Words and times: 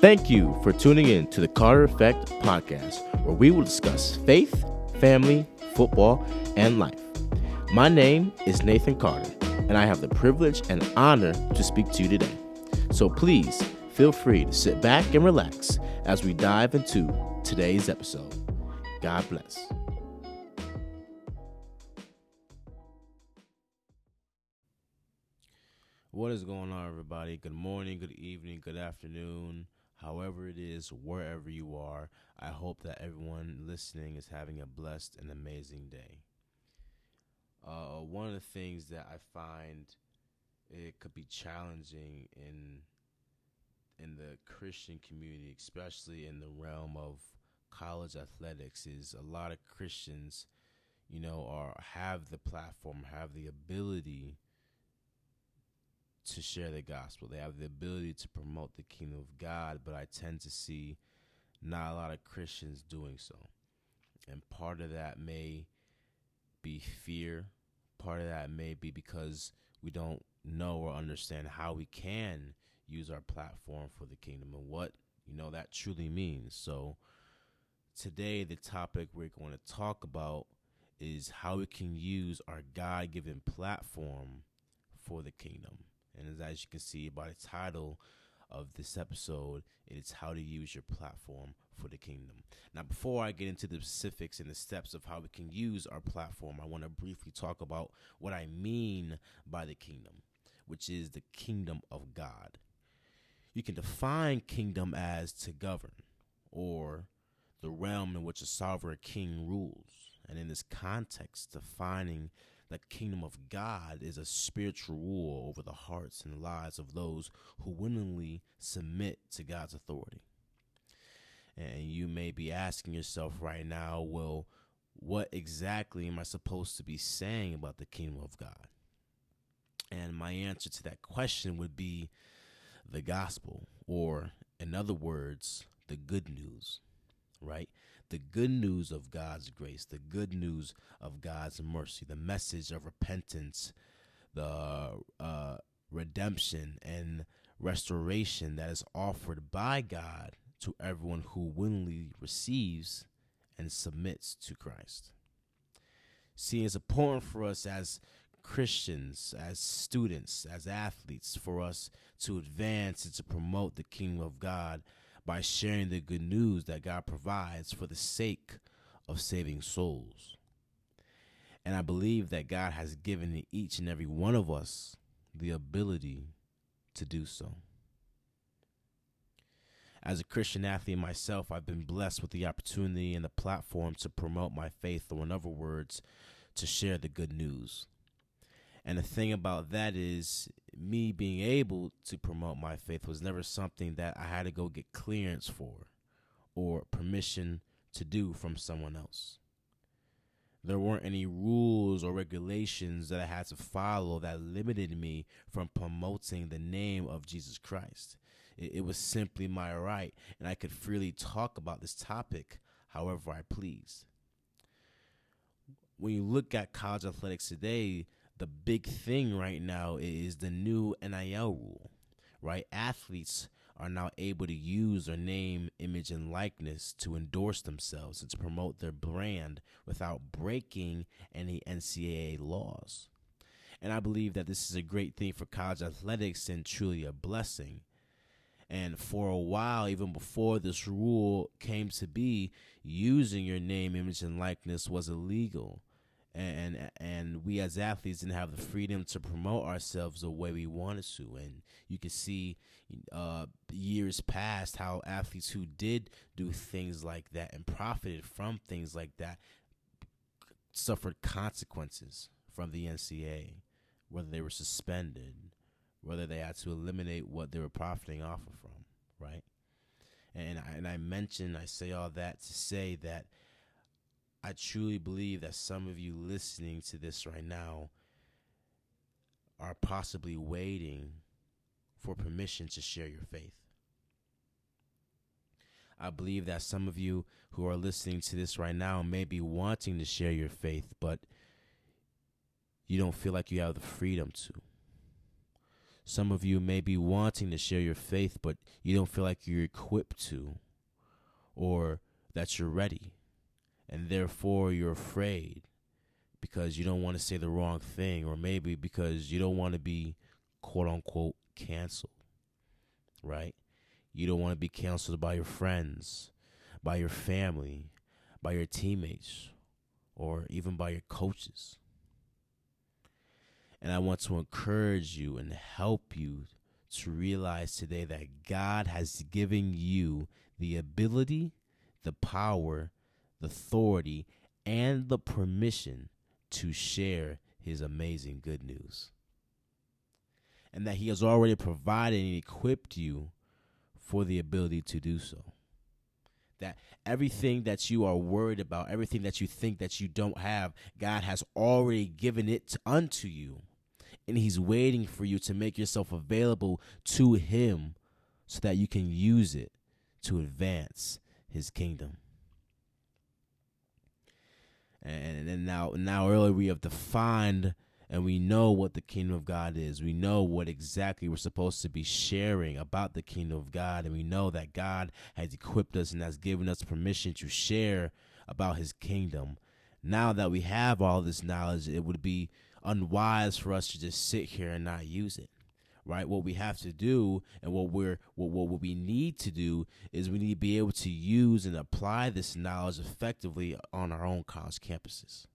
Thank 0.00 0.30
you 0.30 0.58
for 0.62 0.72
tuning 0.72 1.08
in 1.08 1.26
to 1.26 1.42
the 1.42 1.48
Carter 1.48 1.84
Effect 1.84 2.30
podcast, 2.40 3.02
where 3.22 3.34
we 3.34 3.50
will 3.50 3.64
discuss 3.64 4.16
faith, 4.16 4.64
family, 4.98 5.46
football, 5.74 6.24
and 6.56 6.78
life. 6.78 6.98
My 7.74 7.90
name 7.90 8.32
is 8.46 8.62
Nathan 8.62 8.98
Carter, 8.98 9.30
and 9.42 9.76
I 9.76 9.84
have 9.84 10.00
the 10.00 10.08
privilege 10.08 10.62
and 10.70 10.82
honor 10.96 11.34
to 11.34 11.62
speak 11.62 11.90
to 11.92 12.02
you 12.02 12.08
today. 12.08 12.34
So 12.92 13.10
please 13.10 13.62
feel 13.92 14.10
free 14.10 14.46
to 14.46 14.54
sit 14.54 14.80
back 14.80 15.14
and 15.14 15.22
relax 15.22 15.78
as 16.06 16.24
we 16.24 16.32
dive 16.32 16.74
into 16.74 17.14
today's 17.44 17.90
episode. 17.90 18.34
God 19.02 19.28
bless. 19.28 19.66
What 26.10 26.32
is 26.32 26.42
going 26.44 26.72
on, 26.72 26.88
everybody? 26.88 27.36
Good 27.36 27.52
morning, 27.52 27.98
good 27.98 28.12
evening, 28.12 28.62
good 28.64 28.78
afternoon 28.78 29.66
however 30.00 30.48
it 30.48 30.58
is, 30.58 30.88
wherever 30.88 31.50
you 31.50 31.76
are. 31.76 32.10
I 32.38 32.48
hope 32.48 32.82
that 32.82 33.02
everyone 33.02 33.64
listening 33.66 34.16
is 34.16 34.28
having 34.28 34.60
a 34.60 34.66
blessed 34.66 35.16
and 35.18 35.30
amazing 35.30 35.88
day. 35.90 36.22
Uh, 37.66 38.00
one 38.00 38.26
of 38.26 38.32
the 38.32 38.40
things 38.40 38.86
that 38.86 39.06
I 39.12 39.16
find 39.34 39.84
it 40.70 40.98
could 41.00 41.14
be 41.14 41.26
challenging 41.28 42.28
in 42.34 42.82
in 43.98 44.16
the 44.16 44.38
Christian 44.46 44.98
community, 45.06 45.54
especially 45.58 46.26
in 46.26 46.40
the 46.40 46.48
realm 46.48 46.96
of 46.96 47.20
college 47.70 48.16
athletics, 48.16 48.86
is 48.86 49.14
a 49.18 49.22
lot 49.22 49.52
of 49.52 49.58
Christians, 49.66 50.46
you 51.08 51.20
know, 51.20 51.46
are 51.50 51.78
have 51.94 52.30
the 52.30 52.38
platform, 52.38 53.04
have 53.12 53.34
the 53.34 53.46
ability 53.46 54.38
to 56.26 56.42
share 56.42 56.70
the 56.70 56.82
gospel. 56.82 57.28
They 57.28 57.38
have 57.38 57.58
the 57.58 57.66
ability 57.66 58.14
to 58.14 58.28
promote 58.28 58.76
the 58.76 58.82
kingdom 58.82 59.18
of 59.18 59.38
God, 59.38 59.80
but 59.84 59.94
I 59.94 60.06
tend 60.12 60.40
to 60.42 60.50
see 60.50 60.98
not 61.62 61.92
a 61.92 61.94
lot 61.94 62.12
of 62.12 62.24
Christians 62.24 62.82
doing 62.82 63.16
so. 63.16 63.34
And 64.30 64.48
part 64.50 64.80
of 64.80 64.92
that 64.92 65.18
may 65.18 65.66
be 66.62 66.78
fear. 66.78 67.46
Part 67.98 68.20
of 68.20 68.28
that 68.28 68.50
may 68.50 68.74
be 68.74 68.90
because 68.90 69.52
we 69.82 69.90
don't 69.90 70.22
know 70.44 70.76
or 70.76 70.94
understand 70.94 71.48
how 71.48 71.72
we 71.72 71.86
can 71.86 72.54
use 72.86 73.10
our 73.10 73.20
platform 73.20 73.88
for 73.98 74.06
the 74.06 74.16
kingdom 74.16 74.54
and 74.54 74.68
what, 74.68 74.92
you 75.26 75.36
know, 75.36 75.50
that 75.50 75.72
truly 75.72 76.08
means. 76.08 76.54
So 76.54 76.96
today 77.98 78.44
the 78.44 78.56
topic 78.56 79.08
we're 79.12 79.30
going 79.38 79.52
to 79.52 79.72
talk 79.72 80.04
about 80.04 80.46
is 81.00 81.30
how 81.30 81.56
we 81.56 81.66
can 81.66 81.96
use 81.96 82.40
our 82.46 82.62
God-given 82.74 83.42
platform 83.46 84.42
for 85.06 85.22
the 85.22 85.30
kingdom. 85.30 85.78
And 86.16 86.40
as 86.40 86.62
you 86.62 86.68
can 86.70 86.80
see 86.80 87.08
by 87.08 87.28
the 87.28 87.34
title 87.34 87.98
of 88.50 88.74
this 88.74 88.96
episode, 88.96 89.62
it 89.86 89.96
is 89.96 90.12
how 90.12 90.32
to 90.32 90.40
use 90.40 90.74
your 90.74 90.82
platform 90.82 91.54
for 91.80 91.88
the 91.88 91.96
kingdom. 91.96 92.42
Now, 92.74 92.82
before 92.82 93.24
I 93.24 93.32
get 93.32 93.48
into 93.48 93.66
the 93.66 93.76
specifics 93.76 94.40
and 94.40 94.50
the 94.50 94.54
steps 94.54 94.92
of 94.92 95.04
how 95.04 95.20
we 95.20 95.28
can 95.28 95.50
use 95.50 95.86
our 95.86 96.00
platform, 96.00 96.58
I 96.62 96.66
want 96.66 96.82
to 96.82 96.88
briefly 96.88 97.32
talk 97.32 97.60
about 97.60 97.90
what 98.18 98.32
I 98.32 98.46
mean 98.46 99.18
by 99.48 99.64
the 99.64 99.74
kingdom, 99.74 100.22
which 100.66 100.88
is 100.88 101.10
the 101.10 101.22
kingdom 101.34 101.80
of 101.90 102.12
God. 102.14 102.58
You 103.54 103.62
can 103.62 103.74
define 103.74 104.40
kingdom 104.40 104.94
as 104.94 105.32
to 105.32 105.52
govern 105.52 105.92
or 106.50 107.06
the 107.62 107.70
realm 107.70 108.16
in 108.16 108.24
which 108.24 108.42
a 108.42 108.46
sovereign 108.46 108.98
king 109.02 109.46
rules. 109.48 110.10
And 110.28 110.38
in 110.38 110.48
this 110.48 110.62
context, 110.62 111.52
defining 111.52 112.30
the 112.70 112.78
kingdom 112.88 113.24
of 113.24 113.48
God 113.48 113.98
is 114.00 114.16
a 114.16 114.24
spiritual 114.24 114.96
rule 114.96 115.48
over 115.48 115.62
the 115.62 115.72
hearts 115.72 116.22
and 116.24 116.40
lives 116.40 116.78
of 116.78 116.94
those 116.94 117.30
who 117.62 117.70
willingly 117.70 118.42
submit 118.58 119.18
to 119.32 119.42
God's 119.42 119.74
authority. 119.74 120.22
And 121.56 121.82
you 121.82 122.06
may 122.06 122.30
be 122.30 122.52
asking 122.52 122.94
yourself 122.94 123.34
right 123.40 123.66
now, 123.66 124.00
well, 124.00 124.46
what 124.94 125.28
exactly 125.32 126.06
am 126.06 126.18
I 126.18 126.22
supposed 126.22 126.76
to 126.76 126.84
be 126.84 126.96
saying 126.96 127.54
about 127.54 127.78
the 127.78 127.86
kingdom 127.86 128.22
of 128.22 128.36
God? 128.36 128.68
And 129.90 130.16
my 130.16 130.32
answer 130.32 130.70
to 130.70 130.82
that 130.84 131.02
question 131.02 131.56
would 131.56 131.76
be 131.76 132.10
the 132.88 133.02
gospel, 133.02 133.66
or 133.86 134.30
in 134.60 134.74
other 134.74 134.94
words, 134.94 135.64
the 135.88 135.96
good 135.96 136.28
news, 136.28 136.80
right? 137.40 137.68
The 138.10 138.18
good 138.18 138.50
news 138.50 138.90
of 138.90 139.10
God's 139.10 139.50
grace, 139.50 139.84
the 139.84 139.98
good 139.98 140.34
news 140.34 140.74
of 141.00 141.20
God's 141.20 141.62
mercy, 141.62 142.04
the 142.06 142.16
message 142.16 142.70
of 142.70 142.84
repentance, 142.84 143.72
the 144.34 145.00
uh, 145.18 145.56
redemption 145.90 146.78
and 146.82 147.24
restoration 147.58 148.56
that 148.56 148.70
is 148.70 148.84
offered 148.94 149.50
by 149.50 149.80
God 149.80 150.36
to 150.60 150.74
everyone 150.82 151.24
who 151.28 151.52
willingly 151.54 152.06
receives 152.20 153.04
and 153.58 153.70
submits 153.70 154.34
to 154.46 154.54
Christ. 154.54 155.10
See, 156.34 156.64
it's 156.64 156.74
important 156.74 157.22
for 157.22 157.44
us 157.44 157.66
as 157.66 158.00
Christians, 158.42 159.34
as 159.38 159.58
students, 159.58 160.46
as 160.50 160.66
athletes, 160.66 161.36
for 161.36 161.60
us 161.60 161.90
to 162.20 162.38
advance 162.38 163.04
and 163.04 163.14
to 163.14 163.22
promote 163.22 163.76
the 163.76 163.84
kingdom 163.84 164.24
of 164.24 164.40
God 164.40 164.82
by 165.30 165.40
sharing 165.40 165.90
the 165.90 166.00
good 166.00 166.20
news 166.20 166.64
that 166.64 166.82
God 166.82 167.06
provides 167.06 167.72
for 167.72 167.86
the 167.86 167.94
sake 167.94 168.54
of 169.08 169.20
saving 169.20 169.62
souls. 169.62 170.36
And 171.64 171.76
I 171.76 171.82
believe 171.82 172.30
that 172.30 172.48
God 172.48 172.72
has 172.72 172.96
given 172.96 173.44
each 173.52 173.78
and 173.78 173.88
every 173.88 174.06
one 174.06 174.34
of 174.34 174.50
us 174.50 174.96
the 175.32 175.50
ability 175.50 176.34
to 176.96 177.06
do 177.06 177.26
so. 177.26 177.54
As 180.02 180.18
a 180.18 180.24
Christian 180.24 180.64
athlete 180.64 180.98
myself, 180.98 181.52
I've 181.52 181.64
been 181.64 181.84
blessed 181.84 182.22
with 182.22 182.32
the 182.32 182.44
opportunity 182.44 183.14
and 183.14 183.24
the 183.24 183.28
platform 183.28 183.94
to 184.00 184.08
promote 184.08 184.50
my 184.50 184.68
faith, 184.82 185.12
or 185.12 185.22
in 185.22 185.30
other 185.30 185.48
words, 185.48 186.02
to 186.56 186.66
share 186.66 186.98
the 186.98 187.08
good 187.08 187.32
news. 187.32 187.86
And 188.84 188.98
the 188.98 189.02
thing 189.02 189.32
about 189.32 189.70
that 189.70 189.94
is, 189.94 190.48
me 190.76 191.12
being 191.12 191.40
able 191.40 191.92
to 192.06 192.16
promote 192.16 192.56
my 192.56 192.76
faith 192.76 193.06
was 193.06 193.20
never 193.20 193.42
something 193.42 193.94
that 193.96 194.16
I 194.16 194.24
had 194.24 194.44
to 194.44 194.50
go 194.50 194.68
get 194.68 194.92
clearance 194.92 195.48
for 195.48 195.88
or 196.54 196.84
permission 196.90 197.60
to 197.92 198.04
do 198.04 198.32
from 198.32 198.56
someone 198.56 198.96
else. 198.96 199.38
There 200.62 200.78
weren't 200.78 201.04
any 201.04 201.24
rules 201.26 202.04
or 202.04 202.12
regulations 202.12 203.08
that 203.08 203.20
I 203.20 203.26
had 203.26 203.46
to 203.46 203.56
follow 203.56 204.18
that 204.20 204.40
limited 204.40 204.96
me 204.98 205.26
from 205.50 205.70
promoting 205.74 206.48
the 206.48 206.58
name 206.58 207.06
of 207.06 207.26
Jesus 207.26 207.56
Christ. 207.58 208.16
It, 208.58 208.72
it 208.74 208.84
was 208.84 208.98
simply 208.98 209.48
my 209.48 209.74
right, 209.74 210.14
and 210.38 210.46
I 210.46 210.54
could 210.54 210.72
freely 210.72 211.12
talk 211.12 211.56
about 211.56 211.80
this 211.80 211.94
topic 211.94 212.60
however 212.88 213.30
I 213.30 213.42
pleased. 213.48 214.04
When 215.98 216.14
you 216.14 216.24
look 216.24 216.54
at 216.54 216.72
college 216.72 217.04
athletics 217.04 217.48
today, 217.48 218.06
the 218.40 218.46
big 218.46 218.86
thing 218.86 219.36
right 219.36 219.60
now 219.60 219.98
is 220.00 220.36
the 220.36 220.48
new 220.48 220.94
NIL 221.02 221.54
rule, 221.56 221.90
right? 222.40 222.64
Athletes 222.72 223.48
are 223.78 223.90
now 223.90 224.08
able 224.16 224.46
to 224.46 224.54
use 224.54 225.04
their 225.04 225.16
name, 225.18 225.68
image, 225.78 226.10
and 226.10 226.32
likeness 226.32 226.94
to 226.94 227.16
endorse 227.16 227.60
themselves 227.60 228.22
and 228.22 228.30
to 228.30 228.38
promote 228.38 228.78
their 228.78 228.92
brand 228.92 229.60
without 229.84 230.32
breaking 230.32 231.04
any 231.34 231.60
NCAA 231.66 232.38
laws. 232.40 233.10
And 233.82 233.92
I 233.92 234.00
believe 234.00 234.32
that 234.32 234.46
this 234.46 234.70
is 234.70 234.74
a 234.74 234.80
great 234.80 235.16
thing 235.16 235.34
for 235.34 235.44
college 235.44 235.82
athletics 235.82 236.48
and 236.48 236.64
truly 236.64 237.04
a 237.04 237.12
blessing. 237.12 237.82
And 238.70 238.98
for 238.98 239.28
a 239.28 239.36
while, 239.36 239.86
even 239.86 240.14
before 240.14 240.58
this 240.58 240.88
rule 240.88 241.50
came 241.60 241.90
to 241.90 242.06
be, 242.06 242.52
using 242.82 243.44
your 243.44 243.60
name, 243.60 243.94
image, 243.94 244.22
and 244.22 244.38
likeness 244.38 244.88
was 244.88 245.10
illegal 245.10 245.82
and 246.34 246.90
and 246.98 247.44
we 247.44 247.60
as 247.60 247.76
athletes 247.76 248.20
didn't 248.20 248.34
have 248.34 248.54
the 248.54 248.62
freedom 248.62 249.04
to 249.04 249.20
promote 249.20 249.64
ourselves 249.64 250.20
the 250.20 250.30
way 250.30 250.52
we 250.52 250.66
wanted 250.66 251.04
to. 251.16 251.36
And 251.36 251.62
you 251.88 251.98
can 251.98 252.10
see 252.10 252.56
uh, 253.12 253.46
years 253.72 254.20
past 254.20 254.76
how 254.76 255.00
athletes 255.06 255.50
who 255.50 255.66
did 255.66 256.10
do 256.36 256.52
things 256.52 257.04
like 257.04 257.30
that 257.32 257.52
and 257.54 257.66
profited 257.66 258.24
from 258.24 258.60
things 258.68 258.94
like 258.94 259.10
that 259.18 259.38
suffered 260.72 261.16
consequences 261.22 262.28
from 262.52 262.70
the 262.70 262.86
NCAA 262.86 263.54
whether 264.08 264.28
they 264.28 264.40
were 264.40 264.50
suspended 264.50 265.34
whether 266.00 266.26
they 266.26 266.38
had 266.38 266.56
to 266.56 266.70
eliminate 266.70 267.28
what 267.28 267.52
they 267.52 267.58
were 267.58 267.68
profiting 267.68 268.22
off 268.22 268.40
of 268.40 268.60
from 268.60 268.70
right? 269.20 269.42
And 270.34 270.58
I, 270.58 270.76
and 270.76 270.88
I 270.88 270.96
mention 270.96 271.56
I 271.56 271.66
say 271.66 271.92
all 271.92 272.10
that 272.10 272.40
to 272.40 272.52
say 272.52 272.96
that 273.02 273.26
I 274.42 274.52
truly 274.52 274.98
believe 274.98 275.42
that 275.42 275.54
some 275.54 275.86
of 275.86 275.98
you 275.98 276.14
listening 276.16 276.80
to 276.88 276.98
this 276.98 277.26
right 277.26 277.44
now 277.44 277.90
are 279.58 279.76
possibly 279.80 280.36
waiting 280.36 281.12
for 281.98 282.14
permission 282.14 282.66
to 282.68 282.80
share 282.80 283.06
your 283.06 283.20
faith. 283.30 283.52
I 286.00 286.08
believe 286.08 286.46
that 286.46 286.62
some 286.62 286.88
of 286.88 286.98
you 286.98 287.26
who 287.50 287.66
are 287.66 287.76
listening 287.76 288.22
to 288.22 288.36
this 288.36 288.58
right 288.58 288.74
now 288.74 289.02
may 289.02 289.24
be 289.24 289.42
wanting 289.42 289.98
to 289.98 290.04
share 290.06 290.32
your 290.32 290.48
faith, 290.48 290.94
but 290.98 291.18
you 292.88 292.98
don't 292.98 293.14
feel 293.14 293.34
like 293.34 293.50
you 293.50 293.60
have 293.60 293.74
the 293.74 293.80
freedom 293.80 294.30
to. 294.32 294.54
Some 296.04 296.32
of 296.32 296.42
you 296.42 296.58
may 296.58 296.80
be 296.80 296.96
wanting 296.96 297.50
to 297.50 297.58
share 297.58 297.80
your 297.80 297.94
faith, 297.94 298.38
but 298.40 298.56
you 298.82 298.96
don't 298.96 299.08
feel 299.08 299.24
like 299.24 299.46
you're 299.46 299.62
equipped 299.62 300.18
to 300.28 300.58
or 301.54 302.00
that 302.32 302.58
you're 302.58 302.68
ready. 302.70 303.12
And 303.92 304.08
therefore, 304.08 304.72
you're 304.72 304.92
afraid 304.92 305.62
because 306.40 306.78
you 306.78 306.84
don't 306.84 307.02
want 307.02 307.16
to 307.16 307.22
say 307.22 307.36
the 307.36 307.50
wrong 307.50 307.80
thing, 307.80 308.24
or 308.24 308.36
maybe 308.36 308.76
because 308.76 309.32
you 309.32 309.40
don't 309.40 309.56
want 309.56 309.74
to 309.74 309.80
be 309.80 310.14
quote 310.62 310.86
unquote 310.86 311.34
canceled, 311.56 312.12
right? 313.22 313.54
You 314.14 314.28
don't 314.28 314.40
want 314.40 314.52
to 314.52 314.56
be 314.56 314.68
canceled 314.68 315.20
by 315.20 315.34
your 315.34 315.44
friends, 315.44 316.30
by 316.82 316.96
your 316.96 317.08
family, 317.08 317.90
by 318.40 318.52
your 318.52 318.66
teammates, 318.66 319.48
or 320.14 320.46
even 320.48 320.76
by 320.76 320.90
your 320.90 321.02
coaches. 321.08 321.76
And 323.82 323.92
I 323.92 323.98
want 323.98 324.20
to 324.20 324.38
encourage 324.38 325.16
you 325.16 325.36
and 325.36 325.52
help 325.52 326.16
you 326.16 326.46
to 326.92 327.10
realize 327.10 327.74
today 327.74 328.04
that 328.04 328.44
God 328.48 328.86
has 328.86 329.24
given 329.30 329.72
you 329.74 330.28
the 330.58 330.76
ability, 330.76 331.52
the 332.04 332.12
power, 332.12 332.90
the 333.40 333.46
authority, 333.46 334.26
and 334.66 335.08
the 335.08 335.18
permission 335.18 336.08
to 336.50 336.72
share 336.72 337.38
his 337.58 337.80
amazing 337.80 338.40
good 338.42 338.62
news. 338.62 339.10
And 340.72 340.86
that 340.86 340.96
he 340.96 341.08
has 341.08 341.22
already 341.22 341.56
provided 341.56 342.20
and 342.20 342.36
equipped 342.36 342.96
you 342.96 343.30
for 343.96 344.24
the 344.24 344.38
ability 344.38 344.82
to 344.82 345.00
do 345.00 345.18
so. 345.18 345.38
That 346.60 346.76
everything 347.06 347.62
that 347.64 347.90
you 347.90 348.04
are 348.04 348.16
worried 348.16 348.60
about, 348.60 348.90
everything 348.90 349.22
that 349.22 349.40
you 349.40 349.46
think 349.46 349.78
that 349.78 350.00
you 350.00 350.08
don't 350.08 350.38
have, 350.38 350.74
God 350.98 351.22
has 351.24 351.42
already 351.56 352.06
given 352.06 352.48
it 352.48 352.76
unto 352.84 353.28
you. 353.28 353.62
And 354.28 354.36
he's 354.36 354.60
waiting 354.60 355.06
for 355.06 355.24
you 355.24 355.38
to 355.40 355.54
make 355.54 355.78
yourself 355.78 356.12
available 356.12 356.80
to 357.04 357.34
him 357.34 357.94
so 358.46 358.60
that 358.62 358.76
you 358.76 358.86
can 358.86 359.10
use 359.10 359.54
it 359.54 359.72
to 360.22 360.40
advance 360.40 361.18
his 361.48 361.70
kingdom. 361.70 362.18
And 365.02 365.48
then 365.48 365.64
now, 365.64 365.92
now 365.96 366.28
earlier 366.28 366.52
we 366.52 366.66
have 366.66 366.80
defined 366.80 367.74
and 368.10 368.24
we 368.24 368.38
know 368.38 368.72
what 368.72 368.94
the 368.94 369.00
kingdom 369.00 369.36
of 369.36 369.44
God 369.44 369.76
is. 369.76 370.02
We 370.02 370.12
know 370.12 370.42
what 370.42 370.68
exactly 370.68 371.28
we're 371.28 371.36
supposed 371.36 371.80
to 371.82 371.88
be 371.88 372.02
sharing 372.02 372.76
about 372.76 373.14
the 373.14 373.22
kingdom 373.22 373.56
of 373.56 373.70
God, 373.70 374.04
and 374.04 374.12
we 374.12 374.24
know 374.24 374.50
that 374.50 374.72
God 374.72 375.12
has 375.36 375.54
equipped 375.54 375.96
us 375.96 376.10
and 376.10 376.20
has 376.20 376.36
given 376.36 376.68
us 376.68 376.82
permission 376.82 377.34
to 377.34 377.48
share 377.48 378.10
about 378.48 378.78
His 378.78 378.92
kingdom. 378.92 379.58
Now 380.02 380.32
that 380.32 380.50
we 380.50 380.62
have 380.62 381.00
all 381.00 381.22
this 381.22 381.44
knowledge, 381.44 381.88
it 381.88 382.04
would 382.04 382.20
be 382.20 382.50
unwise 382.84 383.56
for 383.56 383.72
us 383.72 383.86
to 383.88 384.00
just 384.00 384.28
sit 384.28 384.46
here 384.46 384.70
and 384.70 384.84
not 384.84 385.06
use 385.06 385.38
it 385.38 385.50
right? 386.10 386.28
What 386.28 386.44
we 386.44 386.54
have 386.54 386.78
to 386.80 386.92
do 386.92 387.42
and 387.62 387.72
what 387.72 387.90
we're 387.90 388.18
what, 388.34 388.50
what 388.50 388.80
we 388.80 388.94
need 388.94 389.38
to 389.38 389.50
do 389.50 389.86
is 390.12 390.28
we 390.28 390.38
need 390.38 390.50
to 390.50 390.56
be 390.56 390.76
able 390.76 390.92
to 390.92 391.08
use 391.08 391.64
and 391.64 391.76
apply 391.76 392.30
this 392.30 392.56
knowledge 392.56 392.98
effectively 392.98 393.78
on 393.92 394.12
our 394.12 394.26
own 394.26 394.44
college 394.44 394.80
campuses. 394.80 395.46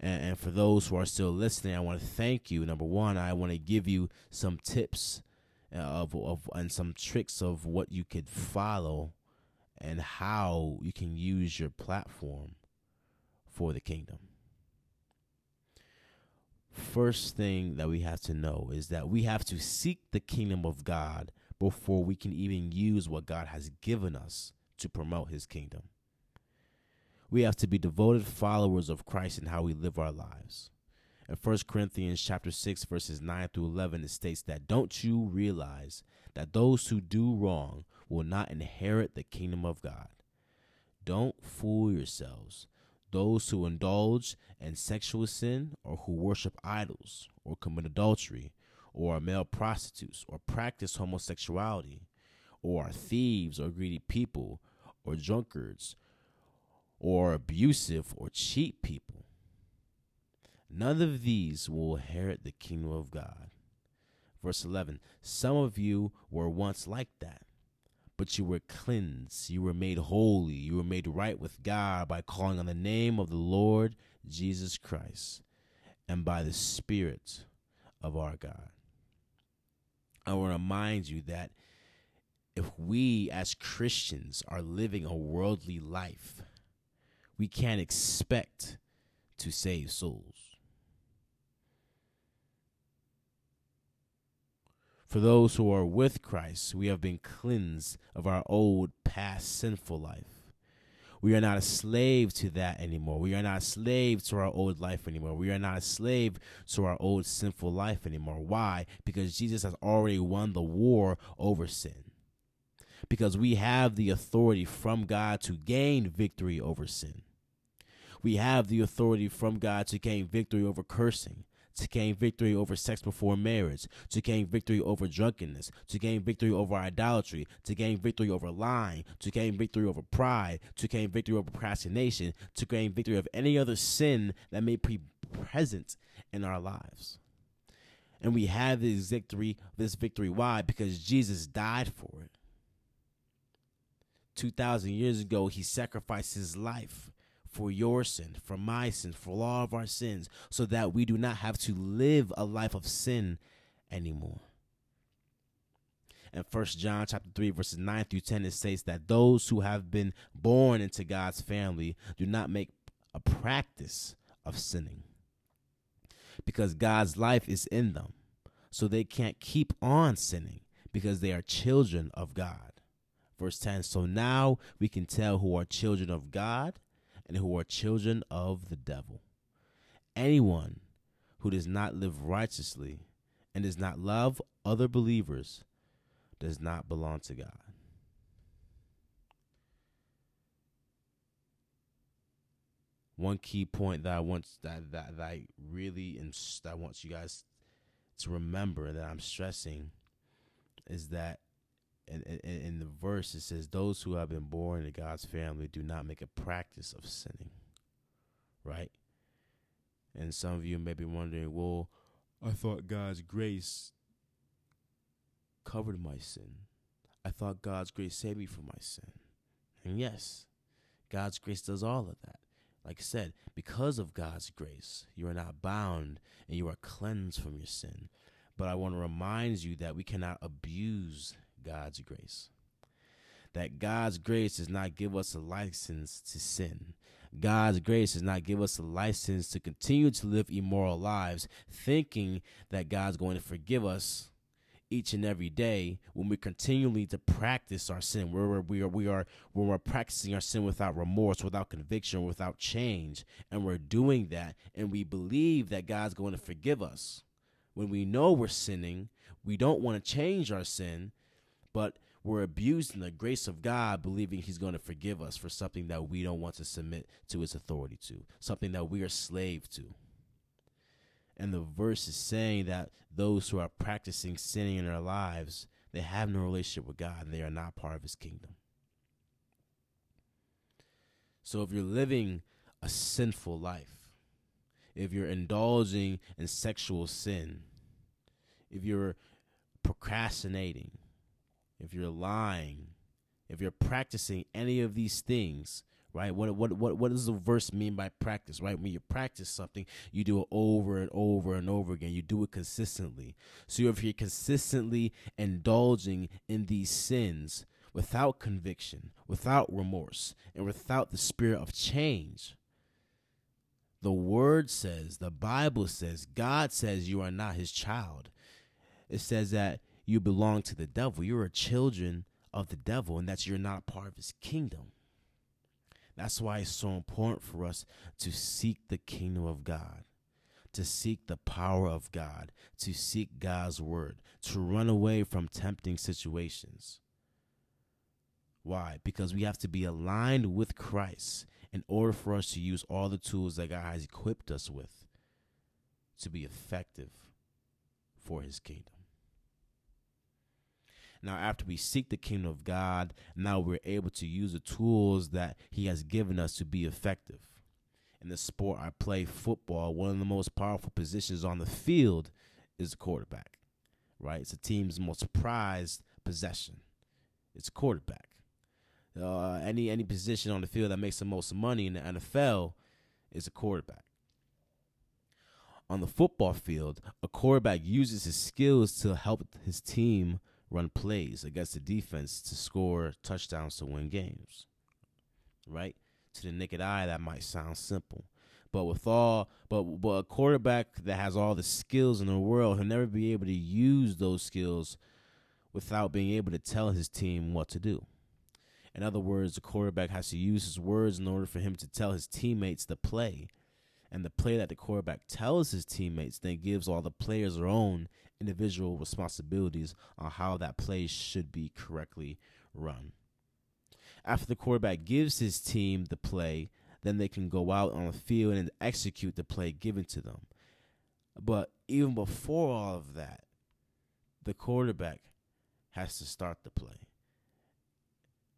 And, 0.00 0.22
and 0.22 0.38
for 0.38 0.50
those 0.50 0.88
who 0.88 0.96
are 0.96 1.06
still 1.06 1.30
listening, 1.30 1.74
I 1.74 1.80
want 1.80 2.00
to 2.00 2.06
thank 2.06 2.50
you. 2.50 2.66
Number 2.66 2.84
one, 2.84 3.16
I 3.16 3.32
want 3.32 3.52
to 3.52 3.58
give 3.58 3.86
you 3.86 4.08
some 4.30 4.58
tips 4.62 5.22
uh, 5.74 5.78
of, 5.78 6.14
of 6.14 6.50
and 6.54 6.70
some 6.70 6.92
tricks 6.92 7.40
of 7.40 7.64
what 7.64 7.92
you 7.92 8.04
could 8.04 8.28
follow 8.28 9.12
and 9.78 10.00
how 10.00 10.78
you 10.82 10.92
can 10.92 11.16
use 11.16 11.60
your 11.60 11.70
platform 11.70 12.56
for 13.48 13.72
the 13.72 13.80
kingdom 13.80 14.18
first 16.74 17.36
thing 17.36 17.76
that 17.76 17.88
we 17.88 18.00
have 18.00 18.20
to 18.22 18.34
know 18.34 18.70
is 18.72 18.88
that 18.88 19.08
we 19.08 19.22
have 19.22 19.44
to 19.46 19.58
seek 19.58 20.00
the 20.10 20.20
kingdom 20.20 20.66
of 20.66 20.84
God 20.84 21.32
before 21.58 22.04
we 22.04 22.16
can 22.16 22.32
even 22.32 22.72
use 22.72 23.08
what 23.08 23.26
God 23.26 23.46
has 23.46 23.70
given 23.80 24.16
us 24.16 24.52
to 24.78 24.88
promote 24.88 25.30
his 25.30 25.46
kingdom. 25.46 25.84
We 27.30 27.42
have 27.42 27.56
to 27.56 27.66
be 27.66 27.78
devoted 27.78 28.26
followers 28.26 28.90
of 28.90 29.06
Christ 29.06 29.38
in 29.38 29.46
how 29.46 29.62
we 29.62 29.72
live 29.72 29.98
our 29.98 30.12
lives. 30.12 30.70
In 31.28 31.36
1 31.42 31.58
Corinthians 31.66 32.20
chapter 32.20 32.50
6 32.50 32.84
verses 32.84 33.20
9 33.20 33.48
through 33.48 33.64
11 33.64 34.04
it 34.04 34.10
states 34.10 34.42
that 34.42 34.68
don't 34.68 35.02
you 35.02 35.28
realize 35.32 36.02
that 36.34 36.52
those 36.52 36.88
who 36.88 37.00
do 37.00 37.34
wrong 37.34 37.84
will 38.08 38.24
not 38.24 38.50
inherit 38.50 39.14
the 39.14 39.22
kingdom 39.22 39.64
of 39.64 39.80
God. 39.80 40.08
Don't 41.04 41.34
fool 41.42 41.90
yourselves 41.92 42.66
those 43.14 43.48
who 43.50 43.64
indulge 43.64 44.36
in 44.60 44.74
sexual 44.74 45.24
sin 45.24 45.76
or 45.84 45.98
who 45.98 46.12
worship 46.12 46.58
idols 46.64 47.28
or 47.44 47.54
commit 47.54 47.86
adultery 47.86 48.52
or 48.92 49.14
are 49.14 49.20
male 49.20 49.44
prostitutes 49.44 50.24
or 50.26 50.40
practice 50.48 50.96
homosexuality 50.96 52.08
or 52.60 52.86
are 52.86 52.92
thieves 52.92 53.60
or 53.60 53.68
greedy 53.68 54.00
people 54.00 54.60
or 55.04 55.14
drunkards 55.14 55.94
or 56.98 57.32
abusive 57.32 58.12
or 58.16 58.30
cheat 58.30 58.82
people. 58.82 59.24
None 60.68 61.00
of 61.00 61.22
these 61.22 61.70
will 61.70 61.94
inherit 61.94 62.42
the 62.42 62.50
kingdom 62.50 62.90
of 62.90 63.12
God. 63.12 63.50
Verse 64.42 64.64
11 64.64 64.98
Some 65.22 65.56
of 65.56 65.78
you 65.78 66.10
were 66.32 66.48
once 66.48 66.88
like 66.88 67.10
that 67.20 67.42
but 68.16 68.38
you 68.38 68.44
were 68.44 68.60
cleansed, 68.60 69.50
you 69.50 69.62
were 69.62 69.74
made 69.74 69.98
holy, 69.98 70.54
you 70.54 70.76
were 70.76 70.84
made 70.84 71.06
right 71.06 71.38
with 71.38 71.62
God 71.62 72.08
by 72.08 72.22
calling 72.22 72.58
on 72.58 72.66
the 72.66 72.74
name 72.74 73.18
of 73.18 73.30
the 73.30 73.36
Lord 73.36 73.96
Jesus 74.28 74.78
Christ 74.78 75.42
and 76.08 76.24
by 76.24 76.42
the 76.42 76.52
Spirit 76.52 77.44
of 78.02 78.16
our 78.16 78.36
God. 78.36 78.68
I 80.26 80.34
want 80.34 80.50
to 80.50 80.58
remind 80.58 81.08
you 81.08 81.22
that 81.22 81.50
if 82.56 82.70
we 82.78 83.30
as 83.30 83.54
Christians 83.54 84.42
are 84.48 84.62
living 84.62 85.04
a 85.04 85.14
worldly 85.14 85.80
life, 85.80 86.42
we 87.36 87.48
can't 87.48 87.80
expect 87.80 88.78
to 89.38 89.50
save 89.50 89.90
souls. 89.90 90.43
For 95.14 95.20
those 95.20 95.54
who 95.54 95.70
are 95.70 95.86
with 95.86 96.22
Christ, 96.22 96.74
we 96.74 96.88
have 96.88 97.00
been 97.00 97.20
cleansed 97.22 97.98
of 98.16 98.26
our 98.26 98.42
old 98.46 98.90
past 99.04 99.60
sinful 99.60 100.00
life. 100.00 100.50
We 101.22 101.36
are 101.36 101.40
not 101.40 101.56
a 101.56 101.60
slave 101.60 102.34
to 102.34 102.50
that 102.50 102.80
anymore. 102.80 103.20
We 103.20 103.32
are 103.36 103.42
not 103.44 103.58
a 103.58 103.64
slave 103.64 104.24
to 104.24 104.38
our 104.38 104.46
old 104.46 104.80
life 104.80 105.06
anymore. 105.06 105.34
We 105.34 105.52
are 105.52 105.58
not 105.60 105.78
a 105.78 105.82
slave 105.82 106.40
to 106.72 106.86
our 106.86 106.96
old 106.98 107.26
sinful 107.26 107.70
life 107.70 108.06
anymore. 108.06 108.40
Why? 108.40 108.86
Because 109.04 109.38
Jesus 109.38 109.62
has 109.62 109.76
already 109.80 110.18
won 110.18 110.52
the 110.52 110.62
war 110.62 111.16
over 111.38 111.68
sin. 111.68 112.10
Because 113.08 113.38
we 113.38 113.54
have 113.54 113.94
the 113.94 114.10
authority 114.10 114.64
from 114.64 115.06
God 115.06 115.40
to 115.42 115.52
gain 115.52 116.08
victory 116.08 116.60
over 116.60 116.88
sin. 116.88 117.22
We 118.20 118.34
have 118.34 118.66
the 118.66 118.80
authority 118.80 119.28
from 119.28 119.60
God 119.60 119.86
to 119.86 119.98
gain 120.00 120.26
victory 120.26 120.64
over 120.64 120.82
cursing 120.82 121.44
to 121.76 121.88
gain 121.88 122.14
victory 122.14 122.54
over 122.54 122.76
sex 122.76 123.02
before 123.02 123.36
marriage, 123.36 123.86
to 124.10 124.20
gain 124.20 124.46
victory 124.46 124.80
over 124.80 125.08
drunkenness, 125.08 125.70
to 125.88 125.98
gain 125.98 126.20
victory 126.20 126.50
over 126.50 126.74
idolatry, 126.74 127.46
to 127.64 127.74
gain 127.74 127.98
victory 127.98 128.30
over 128.30 128.50
lying, 128.50 129.04
to 129.18 129.30
gain 129.30 129.56
victory 129.56 129.86
over 129.86 130.02
pride, 130.02 130.60
to 130.76 130.88
gain 130.88 131.10
victory 131.10 131.36
over 131.36 131.50
procrastination, 131.50 132.32
to 132.54 132.66
gain 132.66 132.92
victory 132.92 133.16
of 133.16 133.28
any 133.34 133.58
other 133.58 133.76
sin 133.76 134.34
that 134.50 134.62
may 134.62 134.76
be 134.76 135.00
present 135.50 135.96
in 136.32 136.44
our 136.44 136.60
lives. 136.60 137.18
And 138.20 138.34
we 138.34 138.46
have 138.46 138.80
this 138.80 139.10
victory, 139.10 139.56
this 139.76 139.94
victory. 139.94 140.30
Why? 140.30 140.62
Because 140.62 140.98
Jesus 140.98 141.46
died 141.46 141.92
for 141.94 142.22
it. 142.22 142.30
2,000 144.36 144.90
years 144.90 145.20
ago, 145.20 145.46
he 145.46 145.62
sacrificed 145.62 146.34
his 146.34 146.56
life 146.56 147.12
for 147.54 147.70
your 147.70 148.02
sin, 148.02 148.36
for 148.42 148.56
my 148.56 148.90
sin, 148.90 149.12
for 149.12 149.42
all 149.42 149.64
of 149.64 149.72
our 149.72 149.86
sins, 149.86 150.28
so 150.50 150.66
that 150.66 150.92
we 150.92 151.04
do 151.04 151.16
not 151.16 151.36
have 151.36 151.56
to 151.58 151.72
live 151.72 152.32
a 152.36 152.44
life 152.44 152.74
of 152.74 152.86
sin 152.86 153.38
anymore. 153.92 154.40
In 156.32 156.42
First 156.42 156.80
John 156.80 157.06
chapter 157.06 157.28
3, 157.32 157.50
verses 157.50 157.78
9 157.78 158.06
through 158.06 158.20
10, 158.20 158.44
it 158.44 158.52
states 158.52 158.82
that 158.82 159.06
those 159.06 159.48
who 159.48 159.60
have 159.60 159.88
been 159.88 160.12
born 160.34 160.80
into 160.80 161.04
God's 161.04 161.40
family 161.40 161.96
do 162.16 162.26
not 162.26 162.50
make 162.50 162.70
a 163.14 163.20
practice 163.20 164.16
of 164.44 164.58
sinning. 164.58 165.04
Because 166.44 166.74
God's 166.74 167.16
life 167.16 167.48
is 167.48 167.66
in 167.66 167.92
them. 167.92 168.14
So 168.72 168.88
they 168.88 169.04
can't 169.04 169.38
keep 169.38 169.72
on 169.80 170.16
sinning 170.16 170.60
because 170.92 171.20
they 171.20 171.30
are 171.30 171.40
children 171.40 172.10
of 172.14 172.34
God. 172.34 172.72
Verse 173.38 173.60
10 173.60 173.84
So 173.84 174.04
now 174.04 174.58
we 174.80 174.88
can 174.88 175.06
tell 175.06 175.38
who 175.38 175.56
are 175.56 175.64
children 175.64 176.10
of 176.10 176.32
God 176.32 176.80
and 177.26 177.36
who 177.36 177.58
are 177.58 177.64
children 177.64 178.22
of 178.30 178.68
the 178.68 178.76
devil. 178.76 179.22
Anyone 180.16 180.80
who 181.38 181.50
does 181.50 181.66
not 181.66 181.94
live 181.94 182.22
righteously 182.22 183.00
and 183.54 183.64
does 183.64 183.78
not 183.78 183.98
love 183.98 184.40
other 184.64 184.88
believers 184.88 185.64
does 186.38 186.60
not 186.60 186.88
belong 186.88 187.20
to 187.20 187.34
God. 187.34 187.58
One 193.16 193.38
key 193.38 193.64
point 193.64 194.02
that 194.02 194.12
I 194.12 194.20
want 194.20 194.46
that 194.62 194.90
that, 194.92 195.16
that 195.16 195.24
I 195.24 195.44
really 195.70 196.18
and 196.18 196.36
that 196.64 196.72
I 196.72 196.74
want 196.74 197.04
you 197.04 197.10
guys 197.10 197.44
to 198.18 198.30
remember 198.30 198.92
that 198.92 199.04
I'm 199.04 199.20
stressing 199.20 199.90
is 200.88 201.08
that 201.08 201.38
in, 202.06 202.22
in, 202.22 202.60
in 202.60 202.78
the 202.78 202.86
verse 202.86 203.34
it 203.34 203.40
says, 203.40 203.68
Those 203.68 204.02
who 204.02 204.14
have 204.14 204.28
been 204.28 204.44
born 204.44 204.80
into 204.80 205.00
God's 205.00 205.24
family 205.24 205.68
do 205.68 205.82
not 205.82 206.06
make 206.06 206.22
a 206.22 206.26
practice 206.26 206.92
of 206.92 207.06
sinning. 207.06 207.50
Right? 208.64 208.90
And 210.18 210.34
some 210.34 210.52
of 210.54 210.64
you 210.64 210.78
may 210.78 210.94
be 210.94 211.04
wondering, 211.04 211.52
well, 211.52 211.88
I 212.44 212.50
thought 212.50 212.86
God's 212.86 213.22
grace 213.22 213.92
covered 215.64 216.02
my 216.02 216.18
sin. 216.18 216.56
I 217.24 217.30
thought 217.30 217.62
God's 217.62 217.90
grace 217.90 218.14
saved 218.14 218.38
me 218.38 218.46
from 218.46 218.66
my 218.66 218.78
sin. 218.80 219.12
And 219.84 219.98
yes, 219.98 220.46
God's 221.10 221.38
grace 221.38 221.62
does 221.62 221.82
all 221.82 222.00
of 222.00 222.16
that. 222.24 222.38
Like 222.84 222.98
I 223.00 223.02
said, 223.02 223.32
because 223.54 223.98
of 223.98 224.14
God's 224.14 224.50
grace, 224.50 225.06
you 225.16 225.26
are 225.26 225.34
not 225.34 225.62
bound 225.62 226.20
and 226.48 226.56
you 226.56 226.68
are 226.68 226.76
cleansed 226.82 227.40
from 227.40 227.56
your 227.56 227.66
sin. 227.66 228.08
But 228.56 228.68
I 228.68 228.74
want 228.74 228.94
to 228.94 229.00
remind 229.00 229.64
you 229.64 229.74
that 229.76 229.96
we 229.96 230.04
cannot 230.04 230.38
abuse 230.42 231.34
God's 231.64 232.00
grace. 232.00 232.48
That 233.52 233.78
God's 233.78 234.18
grace 234.18 234.56
does 234.56 234.68
not 234.68 234.96
give 234.96 235.16
us 235.16 235.34
a 235.34 235.38
license 235.38 236.20
to 236.32 236.40
sin. 236.40 236.94
God's 237.38 237.80
grace 237.80 238.12
does 238.14 238.22
not 238.22 238.44
give 238.44 238.62
us 238.62 238.78
a 238.78 238.82
license 238.82 239.48
to 239.50 239.60
continue 239.60 240.10
to 240.10 240.26
live 240.26 240.48
immoral 240.50 240.98
lives, 240.98 241.48
thinking 241.70 242.42
that 242.70 242.88
God's 242.88 243.16
going 243.16 243.36
to 243.36 243.42
forgive 243.42 243.84
us 243.84 244.30
each 244.90 245.12
and 245.12 245.24
every 245.24 245.48
day 245.48 245.98
when 246.12 246.28
we 246.28 246.36
continually 246.36 247.06
to 247.06 247.18
practice 247.18 247.90
our 247.90 248.00
sin 248.00 248.30
where 248.30 248.60
we 248.60 248.80
are 248.80 248.88
we 248.88 249.08
are 249.08 249.26
when 249.52 249.66
we're 249.66 249.78
practicing 249.78 250.34
our 250.34 250.40
sin 250.40 250.62
without 250.62 250.96
remorse 250.96 251.42
without 251.42 251.68
conviction 251.68 252.24
without 252.24 252.58
change 252.58 253.24
and 253.50 253.64
we're 253.64 253.78
doing 253.78 254.28
that 254.28 254.54
and 254.74 254.92
we 254.92 255.02
believe 255.02 255.70
that 255.70 255.86
God's 255.86 256.14
going 256.14 256.32
to 256.32 256.38
forgive 256.38 256.82
us 256.82 257.24
when 257.72 257.88
we 257.88 258.04
know 258.04 258.32
we're 258.32 258.46
sinning 258.46 259.08
we 259.44 259.56
don't 259.56 259.80
want 259.80 260.02
to 260.02 260.12
change 260.12 260.52
our 260.52 260.64
sin 260.64 261.12
but 261.74 261.98
we're 262.22 262.42
abused 262.42 262.94
in 262.94 263.00
the 263.00 263.10
grace 263.10 263.46
of 263.46 263.60
God, 263.60 264.02
believing 264.02 264.40
He's 264.40 264.56
going 264.56 264.72
to 264.72 264.78
forgive 264.78 265.20
us 265.20 265.36
for 265.36 265.50
something 265.50 265.88
that 265.88 266.08
we 266.08 266.22
don't 266.22 266.40
want 266.40 266.54
to 266.54 266.64
submit 266.64 267.06
to 267.28 267.40
His 267.40 267.54
authority 267.54 267.98
to, 268.06 268.24
something 268.40 268.72
that 268.72 268.88
we 268.88 269.02
are 269.02 269.10
slave 269.10 269.68
to. 269.72 269.92
And 271.36 271.52
the 271.52 271.60
verse 271.60 272.08
is 272.08 272.16
saying 272.16 272.64
that 272.66 272.90
those 273.14 273.50
who 273.50 273.58
are 273.58 273.68
practicing 273.68 274.38
sinning 274.38 274.76
in 274.76 274.86
their 274.86 275.00
lives, 275.00 275.66
they 275.92 276.00
have 276.00 276.30
no 276.30 276.40
relationship 276.40 276.86
with 276.86 276.96
God 276.96 277.24
and 277.24 277.34
they 277.34 277.42
are 277.42 277.50
not 277.50 277.76
part 277.76 277.96
of 277.96 278.02
his 278.02 278.14
kingdom. 278.14 278.54
So 281.42 281.60
if 281.62 281.70
you're 281.70 281.82
living 281.82 282.42
a 282.82 282.88
sinful 282.88 283.58
life, 283.58 284.08
if 284.94 285.12
you're 285.12 285.28
indulging 285.28 286.20
in 286.38 286.46
sexual 286.46 287.06
sin, 287.06 287.60
if 288.70 288.84
you're 288.84 289.16
procrastinating, 289.82 290.92
if 291.84 291.94
you're 291.94 292.08
lying, 292.08 292.88
if 293.48 293.60
you're 293.60 293.70
practicing 293.70 294.44
any 294.54 294.80
of 294.80 294.94
these 294.94 295.20
things, 295.20 295.84
right? 296.12 296.34
What 296.34 296.54
what 296.54 296.72
what 296.72 296.96
what 296.96 297.10
does 297.10 297.26
the 297.26 297.32
verse 297.32 297.72
mean 297.72 297.94
by 297.94 298.08
practice, 298.08 298.60
right? 298.60 298.78
When 298.78 298.92
you 298.92 299.00
practice 299.00 299.50
something, 299.50 299.84
you 300.12 300.24
do 300.24 300.40
it 300.40 300.46
over 300.50 300.98
and 300.98 301.10
over 301.12 301.54
and 301.54 301.68
over 301.68 301.92
again. 301.92 302.12
You 302.12 302.22
do 302.22 302.42
it 302.42 302.52
consistently. 302.52 303.36
So 303.66 303.82
if 303.84 304.02
you're 304.02 304.12
consistently 304.12 305.12
indulging 305.36 306.28
in 306.48 306.66
these 306.66 306.90
sins 306.90 307.66
without 307.92 308.38
conviction, 308.38 309.10
without 309.28 309.72
remorse, 309.72 310.34
and 310.54 310.64
without 310.64 311.10
the 311.10 311.18
spirit 311.18 311.60
of 311.60 311.72
change, 311.72 312.56
the 314.02 314.12
word 314.12 314.68
says, 314.68 315.18
the 315.18 315.30
Bible 315.30 315.86
says, 315.86 316.26
God 316.26 316.72
says 316.72 317.08
you 317.08 317.22
are 317.22 317.30
not 317.30 317.54
his 317.54 317.72
child. 317.72 318.30
It 319.08 319.20
says 319.20 319.50
that 319.52 319.80
you 320.06 320.20
belong 320.20 320.62
to 320.62 320.74
the 320.74 320.86
devil. 320.86 321.24
You're 321.24 321.44
a 321.44 321.50
children 321.50 322.24
of 322.52 322.68
the 322.68 322.76
devil, 322.76 323.18
and 323.18 323.28
that 323.28 323.46
you're 323.46 323.58
not 323.58 323.86
part 323.86 324.06
of 324.06 324.16
his 324.16 324.32
kingdom. 324.40 324.92
That's 326.16 326.40
why 326.40 326.58
it's 326.58 326.70
so 326.70 326.90
important 326.90 327.42
for 327.42 327.64
us 327.64 327.84
to 328.20 328.30
seek 328.30 328.78
the 328.88 328.98
kingdom 328.98 329.44
of 329.44 329.64
God, 329.64 330.04
to 330.72 330.84
seek 330.84 331.26
the 331.26 331.36
power 331.36 331.88
of 331.88 332.12
God, 332.12 332.52
to 332.78 332.94
seek 332.94 333.40
God's 333.40 333.80
word, 333.80 334.20
to 334.42 334.60
run 334.60 334.88
away 334.88 335.24
from 335.24 335.48
tempting 335.48 335.98
situations. 335.98 337.00
Why? 338.62 338.98
Because 339.04 339.34
we 339.34 339.42
have 339.42 339.58
to 339.58 339.68
be 339.68 339.84
aligned 339.84 340.54
with 340.54 340.76
Christ 340.76 341.46
in 341.72 341.82
order 341.88 342.12
for 342.12 342.34
us 342.34 342.50
to 342.52 342.60
use 342.60 342.84
all 342.88 343.08
the 343.08 343.18
tools 343.18 343.56
that 343.56 343.70
God 343.70 343.84
has 343.84 344.04
equipped 344.04 344.50
us 344.50 344.70
with 344.70 345.08
to 346.20 346.30
be 346.30 346.44
effective 346.44 347.10
for 348.16 348.42
his 348.42 348.60
kingdom. 348.60 348.93
Now, 351.24 351.36
after 351.36 351.64
we 351.64 351.78
seek 351.78 352.10
the 352.10 352.18
kingdom 352.18 352.50
of 352.50 352.64
God, 352.64 353.14
now 353.34 353.58
we're 353.58 353.78
able 353.84 354.10
to 354.10 354.26
use 354.26 354.52
the 354.52 354.58
tools 354.58 355.30
that 355.30 355.56
He 355.70 355.86
has 355.86 356.02
given 356.02 356.38
us 356.38 356.54
to 356.56 356.66
be 356.66 356.84
effective. 356.84 357.40
In 358.20 358.28
the 358.28 358.36
sport 358.36 358.78
I 358.78 358.90
play, 358.98 359.24
football, 359.24 359.94
one 359.94 360.10
of 360.10 360.18
the 360.18 360.26
most 360.26 360.54
powerful 360.54 360.92
positions 360.94 361.42
on 361.42 361.58
the 361.58 361.66
field 361.66 362.30
is 362.78 362.90
the 362.90 362.98
quarterback, 362.98 363.58
right? 364.20 364.42
It's 364.42 364.52
a 364.52 364.58
team's 364.58 365.00
most 365.00 365.32
prized 365.32 366.02
possession. 366.24 366.80
It's 367.54 367.70
quarterback. 367.70 368.28
Uh, 369.20 369.60
any 369.64 369.88
any 369.88 370.04
position 370.04 370.50
on 370.52 370.60
the 370.60 370.66
field 370.66 370.90
that 370.90 370.98
makes 370.98 371.20
the 371.20 371.24
most 371.24 371.54
money 371.54 371.86
in 371.86 371.94
the 371.94 372.00
NFL 372.00 372.74
is 373.32 373.46
a 373.46 373.50
quarterback. 373.50 374.04
On 375.88 376.00
the 376.00 376.06
football 376.06 376.52
field, 376.52 377.00
a 377.22 377.28
quarterback 377.28 377.80
uses 377.82 378.24
his 378.24 378.36
skills 378.36 378.98
to 379.00 379.14
help 379.14 379.46
his 379.64 379.80
team 379.80 380.40
run 380.74 380.90
plays 380.90 381.44
against 381.44 381.74
the 381.74 381.80
defense 381.80 382.42
to 382.42 382.54
score 382.54 383.14
touchdowns 383.22 383.76
to 383.76 383.86
win 383.86 384.08
games. 384.08 384.66
Right? 385.66 385.96
To 386.34 386.42
the 386.42 386.52
naked 386.52 386.80
eye, 386.80 387.06
that 387.06 387.20
might 387.20 387.44
sound 387.44 387.78
simple. 387.78 388.24
But 388.72 388.84
with 388.84 389.06
all, 389.06 389.48
but 389.68 389.84
but 389.84 390.08
a 390.08 390.22
quarterback 390.24 390.88
that 391.04 391.14
has 391.14 391.36
all 391.36 391.54
the 391.54 391.62
skills 391.62 392.20
in 392.20 392.26
the 392.26 392.38
world, 392.38 392.76
he'll 392.76 392.86
never 392.86 393.06
be 393.06 393.32
able 393.32 393.46
to 393.46 393.52
use 393.52 394.16
those 394.16 394.42
skills 394.42 394.96
without 395.72 396.12
being 396.12 396.32
able 396.32 396.50
to 396.50 396.58
tell 396.58 396.90
his 396.90 397.08
team 397.08 397.54
what 397.54 397.68
to 397.68 397.78
do. 397.78 398.04
In 398.94 399.02
other 399.02 399.20
words, 399.20 399.54
the 399.54 399.60
quarterback 399.60 400.10
has 400.10 400.30
to 400.30 400.36
use 400.36 400.64
his 400.64 400.78
words 400.78 401.18
in 401.18 401.28
order 401.28 401.46
for 401.46 401.60
him 401.60 401.76
to 401.76 401.88
tell 401.88 402.12
his 402.12 402.26
teammates 402.26 402.84
the 402.84 402.96
play. 402.96 403.48
And 404.10 404.24
the 404.24 404.30
play 404.30 404.56
that 404.56 404.68
the 404.68 404.76
quarterback 404.76 405.20
tells 405.28 405.72
his 405.72 405.84
teammates 405.84 406.38
then 406.38 406.60
gives 406.62 406.86
all 406.86 407.02
the 407.02 407.10
players 407.10 407.56
their 407.56 407.66
own 407.66 408.08
individual 408.40 408.98
responsibilities 408.98 409.94
on 410.18 410.30
how 410.30 410.56
that 410.56 410.76
play 410.76 411.06
should 411.06 411.52
be 411.52 411.70
correctly 411.74 412.38
run. 412.74 413.12
After 414.24 414.46
the 414.46 414.56
quarterback 414.56 415.04
gives 415.04 415.38
his 415.38 415.60
team 415.60 416.06
the 416.06 416.16
play, 416.16 416.70
then 417.02 417.18
they 417.18 417.28
can 417.28 417.48
go 417.48 417.70
out 417.70 417.92
on 417.92 418.06
the 418.06 418.12
field 418.12 418.54
and 418.54 418.70
execute 418.80 419.36
the 419.36 419.44
play 419.44 419.72
given 419.72 420.04
to 420.06 420.20
them. 420.20 420.46
But 421.40 421.70
even 421.88 422.14
before 422.14 422.74
all 422.74 422.96
of 422.96 423.14
that, 423.14 423.44
the 424.42 424.54
quarterback 424.54 425.20
has 425.90 426.18
to 426.18 426.24
start 426.24 426.58
the 426.64 426.70
play. 426.70 427.08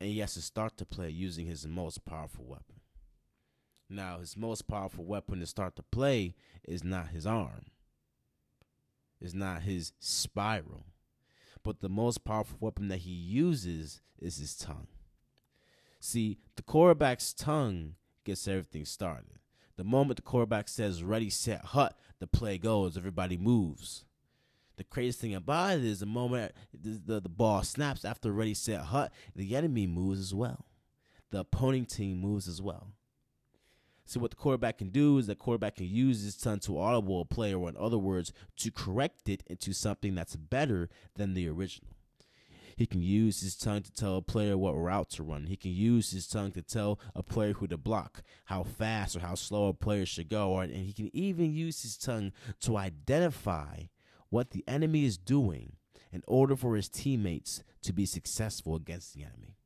And 0.01 0.11
he 0.11 0.19
has 0.19 0.35
to 0.35 0.43
start 0.43 0.77
the 0.77 0.85
play 0.85 1.11
using 1.11 1.47
his 1.47 1.67
most 1.67 2.05
powerful 2.05 2.45
weapon. 2.45 2.81
Now, 3.89 4.19
his 4.19 4.37
most 4.37 4.69
powerful 4.69 5.05
weapon 5.05 5.41
to 5.41 5.47
start 5.47 5.77
the 5.77 5.83
play 5.83 6.35
is 6.65 6.85
not 6.85 7.09
his 7.09 7.27
arm 7.27 7.67
is 9.21 9.35
not 9.35 9.63
his 9.63 9.93
spiral. 9.99 10.85
But 11.63 11.81
the 11.81 11.89
most 11.89 12.25
powerful 12.25 12.59
weapon 12.61 12.89
that 12.89 12.99
he 12.99 13.11
uses 13.11 14.01
is 14.21 14.39
his 14.39 14.57
tongue. 14.57 14.89
See, 16.01 16.39
the 16.55 16.63
quarterback's 16.63 17.33
tongue 17.33 17.95
gets 18.25 18.47
everything 18.47 18.85
started. 18.85 19.27
The 19.77 19.85
moment 19.85 20.17
the 20.17 20.23
quarterback 20.23 20.69
says 20.69 21.03
ready, 21.03 21.29
set, 21.29 21.65
hut, 21.65 21.99
the 22.19 22.27
play 22.27 22.59
goes, 22.59 22.97
everybody 22.97 23.37
moves. 23.37 24.05
The 24.77 24.85
craziest 24.85 25.21
thing 25.21 25.35
about 25.35 25.79
it 25.79 25.85
is 25.85 26.01
the 26.01 26.07
moment 26.07 26.53
the, 26.73 27.01
the, 27.05 27.21
the 27.21 27.29
ball 27.29 27.63
snaps 27.63 28.05
after 28.05 28.33
ready, 28.33 28.55
set, 28.55 28.83
hut, 28.83 29.13
the 29.35 29.57
enemy 29.57 29.87
moves 29.87 30.21
as 30.21 30.35
well. 30.35 30.67
The 31.31 31.41
opposing 31.41 31.87
team 31.87 32.21
moves 32.21 32.47
as 32.47 32.63
well. 32.63 32.93
So 34.07 34.21
what 34.21 34.31
the 34.31 34.37
quarterback 34.37 34.79
can 34.79 34.91
do 34.91 35.19
is 35.19 35.27
the 35.27 35.35
quarterback 35.35 35.77
can 35.77 35.87
use 35.87 36.23
his 36.23 36.37
tongue 36.37 36.61
to 36.61 36.79
audible 36.79 37.21
a 37.21 37.25
play, 37.25 37.53
or 37.53 37.69
in 37.69 37.77
other 37.77 37.99
words, 37.99 38.33
to 38.59 38.71
correct 38.71 39.29
it 39.29 39.43
into 39.49 39.73
something 39.73 40.15
that's 40.15 40.37
better 40.37 40.89
than 41.17 41.35
the 41.35 41.49
original. 41.49 41.91
He 42.77 42.87
can 42.87 43.03
use 43.03 43.41
his 43.41 43.57
tongue 43.57 43.83
to 43.83 43.93
tell 43.93 44.17
a 44.17 44.23
player 44.23 44.57
what 44.57 44.73
route 44.73 45.11
to 45.11 45.25
run. 45.25 45.47
He 45.47 45.57
can 45.57 45.73
use 45.73 46.13
his 46.13 46.29
tongue 46.29 46.53
to 46.53 46.63
tell 46.63 47.01
a 47.17 47.23
player 47.23 47.55
who 47.55 47.67
to 47.67 47.77
block, 47.77 48.23
how 48.45 48.63
fast 48.63 49.17
or 49.17 49.21
how 49.21 49.35
slow 49.35 49.69
a 49.69 49.75
player 49.75 50.07
should 50.07 50.29
go, 50.29 50.59
and 50.59 50.73
he 50.73 50.93
can 50.93 51.11
even 51.13 51.53
use 51.53 51.83
his 51.83 51.97
tongue 51.97 52.33
to 52.61 52.77
identify 52.77 53.85
what 54.29 54.51
the 54.51 54.63
enemy 54.69 55.05
is 55.05 55.19
doing 55.19 55.73
in 56.13 56.23
order 56.29 56.55
for 56.55 56.77
his 56.77 56.89
teammates 56.89 57.65
to 57.83 57.93
be 57.93 58.07
successful 58.07 58.77
against 58.77 59.15
the 59.15 59.25
enemy. 59.25 59.57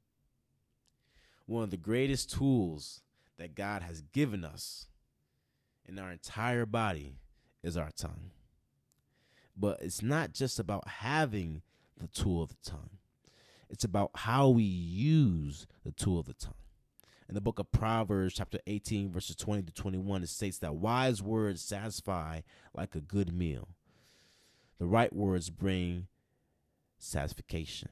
One 1.47 1.65
of 1.65 1.71
the 1.71 1.77
greatest 1.77 2.31
tools 2.31 3.03
that 3.41 3.55
God 3.55 3.81
has 3.83 4.03
given 4.13 4.45
us 4.45 4.87
in 5.89 5.99
our 5.99 6.13
entire 6.13 6.67
body 6.67 7.15
is 7.63 7.75
our 7.75 7.91
tongue. 7.97 8.33
But 9.57 9.81
it's 9.81 10.03
not 10.03 10.33
just 10.35 10.59
about 10.59 10.87
having 10.87 11.63
the 11.97 12.07
tool 12.07 12.43
of 12.43 12.51
the 12.51 12.71
tongue. 12.71 12.99
It's 13.71 13.83
about 13.83 14.11
how 14.15 14.51
we 14.51 14.63
use 14.63 15.67
the 15.85 15.93
tool 15.93 16.21
of 16.21 16.27
the 16.27 16.35
tongue. 16.35 16.53
In 17.31 17.35
the 17.35 17.41
book 17.41 17.59
of 17.59 17.73
Proverbs, 17.73 18.35
chapter 18.35 18.59
18, 18.67 19.11
verses 19.11 19.37
20 19.37 19.63
to 19.63 19.73
21, 19.73 20.23
it 20.23 20.29
states 20.29 20.59
that 20.59 20.75
wise 20.75 21.23
words 21.23 21.63
satisfy 21.63 22.41
like 22.75 22.95
a 22.95 23.01
good 23.01 23.33
meal. 23.33 23.69
The 24.79 24.87
right 24.87 25.15
words 25.15 25.49
bring 25.49 26.09
satisfaction. 26.99 27.89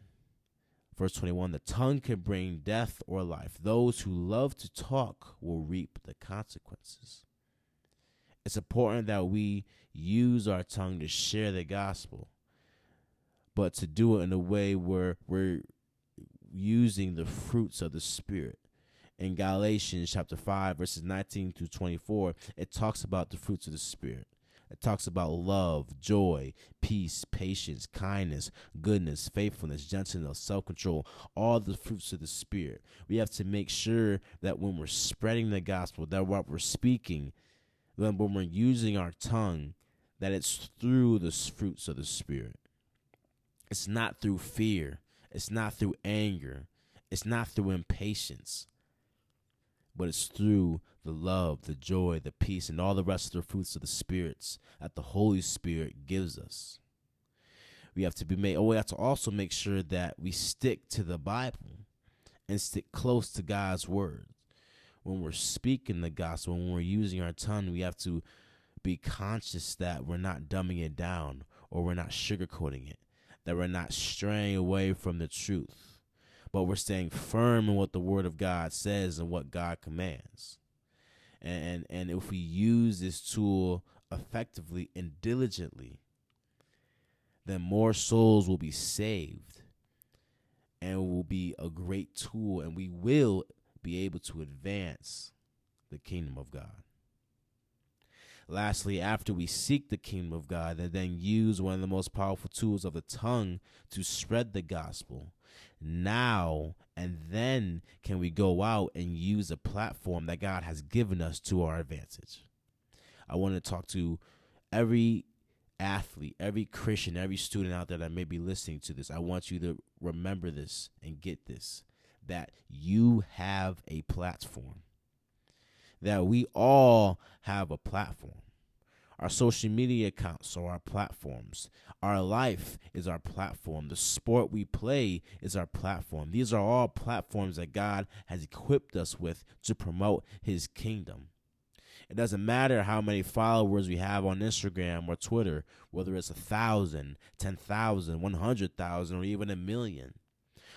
Verse 0.99 1.13
21 1.13 1.53
The 1.53 1.61
tongue 1.61 2.01
can 2.01 2.21
bring 2.21 2.59
death 2.59 3.01
or 3.07 3.23
life. 3.23 3.53
Those 3.63 4.01
who 4.01 4.11
love 4.11 4.57
to 4.59 4.71
talk 4.71 5.37
will 5.41 5.61
reap 5.61 6.01
the 6.05 6.15
consequences. 6.15 7.25
It's 8.45 8.57
important 8.57 9.07
that 9.07 9.27
we 9.27 9.65
use 9.93 10.49
our 10.49 10.65
tongue 10.65 10.99
to 11.01 11.07
share 11.07 11.53
the 11.53 11.65
gospel, 11.65 12.29
but 13.55 13.75
to 13.75 13.87
do 13.87 14.19
it 14.19 14.25
in 14.25 14.33
a 14.33 14.39
way 14.39 14.75
where 14.75 15.17
we're 15.27 15.63
using 16.51 17.15
the 17.15 17.27
fruits 17.27 17.81
of 17.81 17.93
the 17.93 18.01
Spirit. 18.01 18.59
In 19.19 19.35
Galatians 19.35 20.11
chapter 20.11 20.37
5, 20.37 20.79
verses 20.79 21.03
19 21.03 21.53
through 21.53 21.67
24, 21.69 22.35
it 22.57 22.73
talks 22.73 23.05
about 23.05 23.31
the 23.31 23.37
fruits 23.37 23.67
of 23.67 23.73
the 23.73 23.79
Spirit. 23.79 24.27
It 24.71 24.81
talks 24.81 25.07
about 25.07 25.31
love, 25.31 25.99
joy, 26.01 26.53
peace, 26.81 27.25
patience, 27.31 27.87
kindness, 27.87 28.51
goodness, 28.81 29.31
faithfulness, 29.33 29.87
gentleness, 29.87 30.39
self 30.39 30.67
control, 30.67 31.07
all 31.35 31.61
the 31.61 31.77
fruits 31.77 32.13
of 32.13 32.21
the 32.21 32.27
Spirit. 32.27 32.83
We 33.09 33.17
have 33.17 33.31
to 33.31 33.45
make 33.45 33.71
sure 33.71 34.21
that 34.43 34.59
when 34.59 34.77
we're 34.77 34.87
spreading 34.87 35.51
the 35.51 35.61
gospel, 35.61 36.07
that 36.07 36.27
what 36.27 36.49
we're 36.49 36.59
speaking, 36.59 37.33
when 37.97 38.17
we're 38.19 38.43
using 38.43 38.97
our 38.97 39.13
tongue, 39.19 39.75
that 40.21 40.33
it's 40.33 40.71
through 40.79 41.21
the 41.21 41.33
fruits 41.33 41.89
of 41.89 41.97
the 41.97 42.05
Spirit. 42.05 42.57
It's 43.71 43.89
not 43.89 44.21
through 44.21 44.39
fear, 44.39 45.01
it's 45.31 45.51
not 45.51 45.75
through 45.75 45.95
anger, 46.05 46.67
it's 47.11 47.25
not 47.25 47.49
through 47.49 47.71
impatience, 47.71 48.67
but 49.99 50.09
it's 50.09 50.27
through 50.27 50.81
the 51.05 51.13
love, 51.13 51.63
the 51.63 51.75
joy, 51.75 52.21
the 52.23 52.33
peace, 52.33 52.69
and 52.69 52.81
all 52.81 52.95
the 52.95 53.05
rest 53.05 53.35
of 53.35 53.41
the 53.41 53.47
fruits 53.47 53.75
of 53.75 53.83
the 53.83 53.87
spirits 53.87 54.59
that 54.81 54.95
the 54.95 55.03
Holy 55.03 55.41
Spirit 55.41 56.07
gives 56.07 56.39
us. 56.39 56.79
We 57.95 58.05
have 58.05 58.15
to 58.17 58.25
be 58.25 58.37
made. 58.37 58.57
Oh, 58.57 58.63
we 58.63 58.77
have 58.77 58.87
to 58.87 58.97
also 58.97 59.31
make 59.31 59.53
sure 59.53 59.83
that 59.83 60.15
we 60.19 60.31
stick 60.31 60.89
to 60.91 61.03
the 61.03 61.19
Bible 61.19 61.59
and 62.49 62.61
stick 62.61 62.93
close 62.93 63.31
to 63.33 63.43
God's 63.43 63.89
word. 63.89 64.27
When 65.03 65.21
we're 65.21 65.33
speaking 65.33 66.01
the 66.01 66.11
gospel, 66.11 66.55
when 66.55 66.73
we're 66.73 66.81
using 66.81 67.21
our 67.21 67.33
tongue, 67.33 67.73
we 67.73 67.81
have 67.81 67.97
to 67.99 68.23
be 68.83 68.97
conscious 68.97 69.75
that 69.77 70.07
we're 70.07 70.17
not 70.17 70.43
dumbing 70.43 70.85
it 70.85 70.95
down 70.95 71.45
or 71.71 71.83
we're 71.83 71.95
not 71.95 72.11
sugarcoating 72.11 72.89
it, 72.91 72.99
that 73.45 73.57
we're 73.57 73.67
not 73.67 73.93
straying 73.93 74.57
away 74.57 74.93
from 74.93 75.19
the 75.19 75.29
truth, 75.29 75.88
but 76.53 76.65
we're 76.65 76.77
staying 76.77 77.11
firm 77.11 77.69
in 77.69 77.75
what 77.75 77.93
the 77.93 78.01
Word 78.01 78.27
of 78.27 78.37
God 78.37 78.73
says 78.73 79.19
and 79.19 79.31
what 79.31 79.51
God 79.51 79.81
commands 79.81 80.59
and 81.41 81.87
and 81.89 82.11
if 82.11 82.31
we 82.31 82.39
use 82.39 83.01
this 83.01 83.21
tool 83.21 83.85
effectively 84.11 84.91
and 84.97 85.21
diligently 85.21 86.01
then 87.47 87.63
more 87.63 87.93
souls 87.93 88.49
will 88.49 88.59
be 88.59 88.71
saved 88.71 89.63
and 90.81 90.99
will 90.99 91.25
be 91.25 91.55
a 91.59 91.71
great 91.71 92.15
tool 92.15 92.61
and 92.61 92.77
we 92.77 92.89
will 92.89 93.45
be 93.83 94.05
able 94.05 94.19
to 94.19 94.43
advance 94.43 95.33
the 95.91 95.99
kingdom 95.99 96.37
of 96.37 96.51
God. 96.51 96.83
Lastly, 98.47 99.01
after 99.01 99.33
we 99.33 99.47
seek 99.47 99.89
the 99.89 99.97
kingdom 99.97 100.33
of 100.33 100.49
God 100.49 100.79
and 100.79 100.93
then 100.93 101.17
use 101.19 101.61
one 101.61 101.75
of 101.75 101.81
the 101.81 101.87
most 101.87 102.13
powerful 102.13 102.49
tools 102.49 102.85
of 102.85 102.95
the 102.95 103.03
tongue 103.03 103.61
to 103.91 104.03
spread 104.03 104.53
the 104.53 104.63
gospel, 104.63 105.33
now 105.81 106.75
and 106.97 107.19
then 107.31 107.83
can 108.03 108.19
we 108.19 108.31
go 108.31 108.63
out 108.63 108.91
and 108.95 109.17
use 109.17 109.51
a 109.51 109.57
platform 109.57 110.27
that 110.27 110.41
God 110.41 110.65
has 110.65 110.83
given 110.83 111.23
us 111.23 111.39
to 111.41 111.63
our 111.63 111.79
advantage. 111.79 112.45
I 113.29 113.37
want 113.37 113.55
to 113.55 113.61
talk 113.61 113.87
to 113.89 114.19
every 114.73 115.25
athlete, 115.79 116.35
every 116.41 116.65
Christian, 116.65 117.17
every 117.17 117.37
student 117.37 117.75
out 117.75 117.89
there 117.89 117.99
that 117.99 118.13
may 118.13 118.25
be 118.25 118.39
listening 118.39 118.81
to 118.81 118.95
this. 118.95 119.11
I 119.11 119.19
want 119.19 119.51
you 119.51 119.59
to 119.61 119.79
remember 120.01 120.51
this 120.51 120.91
and 121.03 121.21
get 121.21 121.47
this 121.47 121.85
that 122.27 122.51
you 122.69 123.25
have 123.35 123.83
a 123.89 124.03
platform. 124.03 124.83
That 126.01 126.27
we 126.27 126.47
all 126.55 127.19
have 127.43 127.71
a 127.71 127.79
platform. 127.79 128.43
Our 129.19 129.29
social 129.29 129.71
media 129.71 130.09
accounts 130.09 130.57
are 130.57 130.67
our 130.71 130.79
platforms. 130.79 131.71
Our 132.03 132.23
life 132.23 132.79
is 132.95 133.09
our 133.09 133.19
platform. 133.19 133.89
The 133.89 133.97
sport 133.97 134.53
we 134.53 134.65
play 134.65 135.23
is 135.43 135.57
our 135.57 135.67
platform. 135.67 136.31
These 136.31 136.53
are 136.53 136.61
all 136.61 136.87
platforms 136.87 137.57
that 137.57 137.73
God 137.73 138.07
has 138.27 138.45
equipped 138.45 138.95
us 138.95 139.19
with 139.19 139.43
to 139.65 139.75
promote 139.75 140.25
His 140.41 140.69
kingdom. 140.69 141.31
It 142.09 142.17
doesn't 142.17 142.45
matter 142.45 142.85
how 142.85 143.01
many 143.01 143.23
followers 143.23 143.89
we 143.89 143.97
have 143.97 144.25
on 144.25 144.39
Instagram 144.39 145.09
or 145.09 145.17
Twitter, 145.17 145.65
whether 145.91 146.15
it's 146.15 146.31
a 146.31 146.35
thousand, 146.35 147.19
ten 147.39 147.57
thousand, 147.57 148.21
one 148.21 148.35
hundred 148.35 148.77
thousand, 148.77 149.19
or 149.19 149.25
even 149.25 149.51
a 149.51 149.57
million. 149.57 150.15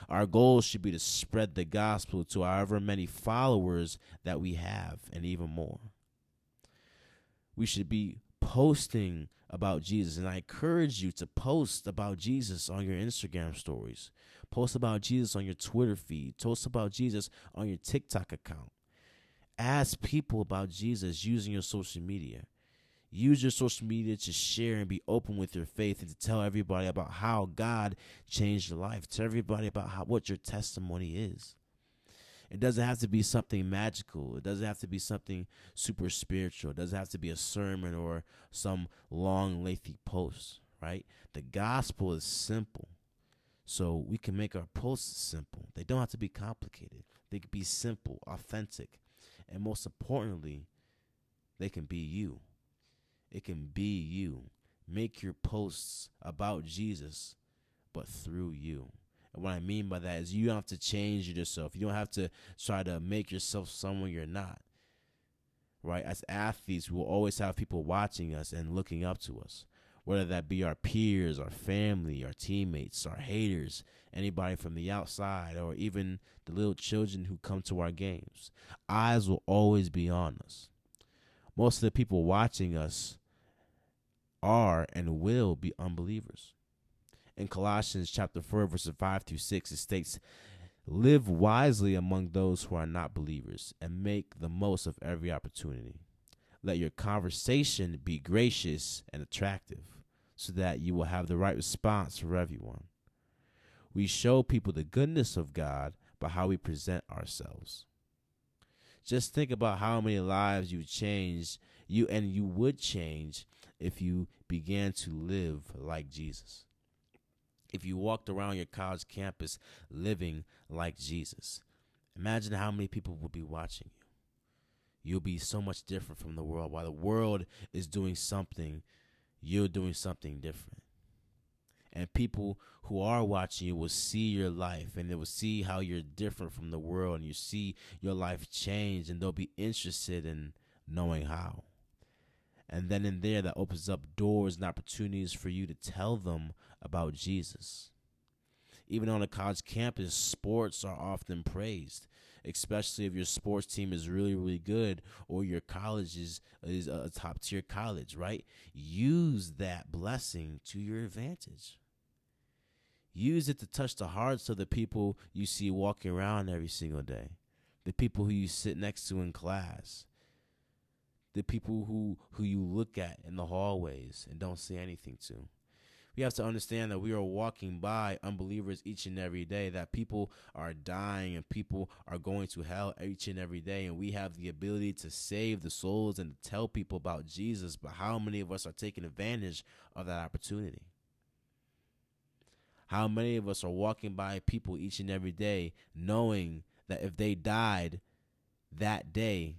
Our 0.09 0.25
goal 0.25 0.61
should 0.61 0.81
be 0.81 0.91
to 0.91 0.99
spread 0.99 1.53
the 1.53 1.63
gospel 1.63 2.23
to 2.25 2.41
however 2.41 2.79
many 2.79 3.05
followers 3.05 3.99
that 4.23 4.41
we 4.41 4.55
have, 4.55 4.99
and 5.13 5.25
even 5.25 5.49
more. 5.51 5.79
We 7.55 7.67
should 7.67 7.87
be 7.87 8.17
posting 8.41 9.29
about 9.49 9.81
Jesus. 9.81 10.17
And 10.17 10.27
I 10.27 10.37
encourage 10.37 11.01
you 11.01 11.11
to 11.13 11.27
post 11.27 11.87
about 11.87 12.17
Jesus 12.17 12.69
on 12.69 12.85
your 12.85 12.95
Instagram 12.95 13.55
stories. 13.55 14.11
Post 14.49 14.75
about 14.75 15.01
Jesus 15.01 15.35
on 15.35 15.45
your 15.45 15.53
Twitter 15.53 15.95
feed. 15.95 16.37
Post 16.37 16.65
about 16.65 16.91
Jesus 16.91 17.29
on 17.55 17.67
your 17.67 17.77
TikTok 17.77 18.33
account. 18.33 18.71
Ask 19.57 20.01
people 20.01 20.41
about 20.41 20.69
Jesus 20.69 21.23
using 21.23 21.53
your 21.53 21.61
social 21.61 22.01
media. 22.01 22.43
Use 23.11 23.43
your 23.43 23.51
social 23.51 23.85
media 23.85 24.15
to 24.15 24.31
share 24.31 24.77
and 24.77 24.87
be 24.87 25.01
open 25.07 25.35
with 25.35 25.55
your 25.55 25.65
faith 25.65 26.01
and 26.01 26.09
to 26.09 26.17
tell 26.17 26.41
everybody 26.41 26.87
about 26.87 27.11
how 27.11 27.49
God 27.53 27.97
changed 28.29 28.69
your 28.69 28.79
life. 28.79 29.07
Tell 29.07 29.25
everybody 29.25 29.67
about 29.67 29.89
how, 29.89 30.03
what 30.05 30.29
your 30.29 30.37
testimony 30.37 31.17
is. 31.17 31.55
It 32.51 32.59
doesn't 32.59 32.83
have 32.85 32.99
to 32.99 33.07
be 33.07 33.23
something 33.23 33.69
magical. 33.69 34.35
It 34.35 34.43
doesn't 34.43 34.65
have 34.65 34.79
to 34.79 34.87
be 34.87 34.99
something 34.99 35.47
super 35.73 36.09
spiritual. 36.09 36.71
It 36.71 36.77
doesn't 36.77 36.97
have 36.97 37.07
to 37.09 37.17
be 37.17 37.29
a 37.29 37.37
sermon 37.37 37.95
or 37.95 38.25
some 38.51 38.89
long, 39.09 39.63
lengthy 39.63 39.95
post, 40.05 40.59
right? 40.81 41.05
The 41.31 41.41
gospel 41.41 42.11
is 42.11 42.25
simple. 42.25 42.89
So 43.65 44.03
we 44.05 44.17
can 44.17 44.35
make 44.35 44.53
our 44.53 44.67
posts 44.73 45.17
simple. 45.17 45.69
They 45.75 45.85
don't 45.85 46.01
have 46.01 46.09
to 46.09 46.17
be 46.17 46.27
complicated. 46.27 47.03
They 47.29 47.39
can 47.39 47.51
be 47.51 47.63
simple, 47.63 48.19
authentic, 48.27 48.99
and 49.47 49.63
most 49.63 49.85
importantly, 49.85 50.65
they 51.57 51.69
can 51.69 51.85
be 51.85 51.99
you. 51.99 52.41
It 53.31 53.45
can 53.45 53.69
be 53.73 54.01
you. 54.01 54.49
Make 54.85 55.23
your 55.23 55.31
posts 55.31 56.09
about 56.21 56.65
Jesus, 56.65 57.35
but 57.93 58.09
through 58.09 58.51
you. 58.51 58.91
And 59.33 59.43
what 59.43 59.53
I 59.53 59.59
mean 59.59 59.87
by 59.87 59.99
that 59.99 60.21
is 60.21 60.33
you 60.33 60.47
don't 60.47 60.55
have 60.55 60.65
to 60.67 60.77
change 60.77 61.29
yourself. 61.29 61.75
You 61.75 61.87
don't 61.87 61.95
have 61.95 62.11
to 62.11 62.29
try 62.63 62.83
to 62.83 62.99
make 62.99 63.31
yourself 63.31 63.69
someone 63.69 64.11
you're 64.11 64.25
not. 64.25 64.59
Right? 65.83 66.03
As 66.03 66.23
athletes, 66.29 66.91
we 66.91 66.97
will 66.97 67.05
always 67.05 67.39
have 67.39 67.55
people 67.55 67.83
watching 67.83 68.35
us 68.35 68.51
and 68.51 68.75
looking 68.75 69.03
up 69.03 69.19
to 69.19 69.39
us. 69.39 69.65
Whether 70.03 70.25
that 70.25 70.49
be 70.49 70.63
our 70.63 70.75
peers, 70.75 71.39
our 71.39 71.49
family, 71.49 72.25
our 72.25 72.33
teammates, 72.33 73.05
our 73.05 73.17
haters, 73.17 73.83
anybody 74.13 74.55
from 74.55 74.73
the 74.73 74.91
outside, 74.91 75.57
or 75.57 75.75
even 75.75 76.19
the 76.45 76.53
little 76.53 76.73
children 76.73 77.25
who 77.25 77.37
come 77.37 77.61
to 77.63 77.79
our 77.79 77.91
games. 77.91 78.51
Eyes 78.89 79.29
will 79.29 79.43
always 79.45 79.89
be 79.89 80.09
on 80.09 80.39
us. 80.43 80.69
Most 81.55 81.77
of 81.77 81.81
the 81.81 81.91
people 81.91 82.23
watching 82.23 82.75
us 82.75 83.17
are 84.41 84.87
and 84.91 85.19
will 85.19 85.55
be 85.55 85.73
unbelievers 85.77 86.53
in 87.41 87.47
Colossians 87.47 88.11
chapter 88.11 88.39
4, 88.39 88.67
verses 88.67 88.93
5 88.97 89.23
through 89.23 89.39
6, 89.39 89.71
it 89.71 89.77
states, 89.77 90.19
Live 90.85 91.27
wisely 91.27 91.95
among 91.95 92.29
those 92.29 92.63
who 92.63 92.75
are 92.75 92.85
not 92.85 93.15
believers 93.15 93.73
and 93.81 94.03
make 94.03 94.39
the 94.39 94.47
most 94.47 94.85
of 94.85 94.99
every 95.01 95.31
opportunity. 95.31 95.95
Let 96.63 96.77
your 96.77 96.91
conversation 96.91 97.99
be 98.03 98.19
gracious 98.19 99.03
and 99.11 99.23
attractive 99.23 99.79
so 100.35 100.53
that 100.53 100.81
you 100.81 100.93
will 100.93 101.05
have 101.05 101.27
the 101.27 101.35
right 101.35 101.55
response 101.55 102.19
for 102.19 102.35
everyone. 102.35 102.83
We 103.91 104.05
show 104.05 104.43
people 104.43 104.71
the 104.71 104.83
goodness 104.83 105.35
of 105.35 105.53
God 105.53 105.93
by 106.19 106.29
how 106.29 106.47
we 106.47 106.57
present 106.57 107.03
ourselves. 107.11 107.85
Just 109.03 109.33
think 109.33 109.49
about 109.49 109.79
how 109.79 109.99
many 109.99 110.19
lives 110.19 110.71
you 110.71 110.83
changed, 110.83 111.57
you 111.87 112.07
and 112.07 112.31
you 112.31 112.45
would 112.45 112.77
change 112.77 113.47
if 113.79 113.99
you 113.99 114.27
began 114.47 114.93
to 114.93 115.09
live 115.09 115.71
like 115.75 116.07
Jesus 116.07 116.65
if 117.71 117.85
you 117.85 117.97
walked 117.97 118.29
around 118.29 118.57
your 118.57 118.65
college 118.65 119.07
campus 119.07 119.57
living 119.89 120.43
like 120.69 120.97
Jesus. 120.97 121.61
Imagine 122.17 122.53
how 122.53 122.71
many 122.71 122.87
people 122.87 123.17
would 123.21 123.31
be 123.31 123.43
watching 123.43 123.89
you. 123.95 124.01
You'll 125.03 125.21
be 125.21 125.37
so 125.37 125.61
much 125.61 125.83
different 125.83 126.19
from 126.19 126.35
the 126.35 126.43
world. 126.43 126.71
While 126.71 126.85
the 126.85 126.91
world 126.91 127.45
is 127.73 127.87
doing 127.87 128.15
something, 128.15 128.83
you're 129.41 129.67
doing 129.67 129.93
something 129.93 130.39
different. 130.39 130.83
And 131.93 132.13
people 132.13 132.59
who 132.83 133.01
are 133.01 133.23
watching 133.23 133.67
you 133.67 133.75
will 133.75 133.89
see 133.89 134.29
your 134.29 134.49
life 134.49 134.95
and 134.95 135.09
they 135.09 135.15
will 135.15 135.25
see 135.25 135.63
how 135.63 135.79
you're 135.79 136.01
different 136.01 136.53
from 136.53 136.71
the 136.71 136.79
world 136.79 137.17
and 137.17 137.25
you 137.25 137.33
see 137.33 137.75
your 137.99 138.13
life 138.13 138.49
change 138.49 139.09
and 139.09 139.19
they'll 139.19 139.31
be 139.31 139.49
interested 139.57 140.25
in 140.25 140.53
knowing 140.87 141.25
how. 141.25 141.63
And 142.71 142.89
then 142.89 143.05
in 143.05 143.19
there, 143.19 143.41
that 143.41 143.57
opens 143.57 143.89
up 143.89 144.01
doors 144.15 144.55
and 144.55 144.63
opportunities 144.63 145.33
for 145.33 145.49
you 145.49 145.67
to 145.67 145.73
tell 145.73 146.15
them 146.15 146.53
about 146.81 147.13
Jesus. 147.13 147.91
Even 148.87 149.09
on 149.09 149.21
a 149.21 149.27
college 149.27 149.63
campus, 149.65 150.13
sports 150.13 150.83
are 150.83 150.97
often 150.97 151.43
praised, 151.43 152.07
especially 152.45 153.05
if 153.05 153.13
your 153.13 153.25
sports 153.25 153.67
team 153.67 153.91
is 153.91 154.09
really, 154.09 154.35
really 154.35 154.59
good 154.59 155.01
or 155.27 155.43
your 155.43 155.61
college 155.61 156.17
is, 156.17 156.41
is 156.63 156.87
a 156.87 157.09
top 157.09 157.41
tier 157.41 157.61
college, 157.61 158.15
right? 158.15 158.45
Use 158.73 159.53
that 159.57 159.91
blessing 159.91 160.59
to 160.65 160.79
your 160.79 161.03
advantage. 161.03 161.77
Use 163.13 163.49
it 163.49 163.59
to 163.59 163.67
touch 163.67 163.95
the 163.95 164.07
hearts 164.07 164.47
of 164.47 164.57
the 164.57 164.65
people 164.65 165.17
you 165.33 165.45
see 165.45 165.69
walking 165.69 166.11
around 166.11 166.49
every 166.49 166.69
single 166.69 167.01
day, 167.01 167.31
the 167.83 167.91
people 167.91 168.23
who 168.23 168.31
you 168.31 168.47
sit 168.47 168.77
next 168.77 169.07
to 169.09 169.21
in 169.21 169.33
class, 169.33 170.05
the 171.33 171.43
people 171.43 171.85
who 171.85 172.17
who 172.31 172.43
you 172.43 172.61
look 172.61 172.97
at 172.97 173.19
in 173.27 173.35
the 173.35 173.45
hallways 173.45 174.27
and 174.29 174.39
don't 174.39 174.59
say 174.59 174.77
anything 174.77 175.17
to. 175.27 175.47
We 176.15 176.23
have 176.23 176.33
to 176.35 176.43
understand 176.43 176.91
that 176.91 176.99
we 176.99 177.13
are 177.13 177.21
walking 177.21 177.79
by 177.79 178.19
unbelievers 178.21 178.81
each 178.83 179.05
and 179.05 179.17
every 179.17 179.45
day, 179.45 179.69
that 179.69 179.93
people 179.93 180.29
are 180.53 180.73
dying 180.73 181.37
and 181.37 181.47
people 181.47 181.89
are 182.05 182.17
going 182.17 182.47
to 182.47 182.63
hell 182.63 182.93
each 183.01 183.27
and 183.27 183.39
every 183.39 183.61
day. 183.61 183.85
And 183.85 183.97
we 183.97 184.11
have 184.11 184.35
the 184.35 184.49
ability 184.49 184.91
to 184.93 185.09
save 185.09 185.61
the 185.61 185.69
souls 185.69 186.19
and 186.19 186.35
to 186.35 186.49
tell 186.49 186.67
people 186.67 186.97
about 186.97 187.25
Jesus. 187.25 187.77
But 187.77 187.93
how 187.93 188.19
many 188.19 188.41
of 188.41 188.51
us 188.51 188.65
are 188.65 188.73
taking 188.73 189.05
advantage 189.05 189.63
of 189.95 190.05
that 190.07 190.25
opportunity? 190.25 190.81
How 192.87 193.07
many 193.07 193.37
of 193.37 193.47
us 193.47 193.63
are 193.63 193.69
walking 193.69 194.13
by 194.13 194.41
people 194.45 194.77
each 194.77 194.99
and 194.99 195.09
every 195.09 195.31
day 195.31 195.71
knowing 195.95 196.63
that 196.89 197.01
if 197.01 197.15
they 197.15 197.35
died 197.35 198.01
that 198.77 199.13
day, 199.13 199.55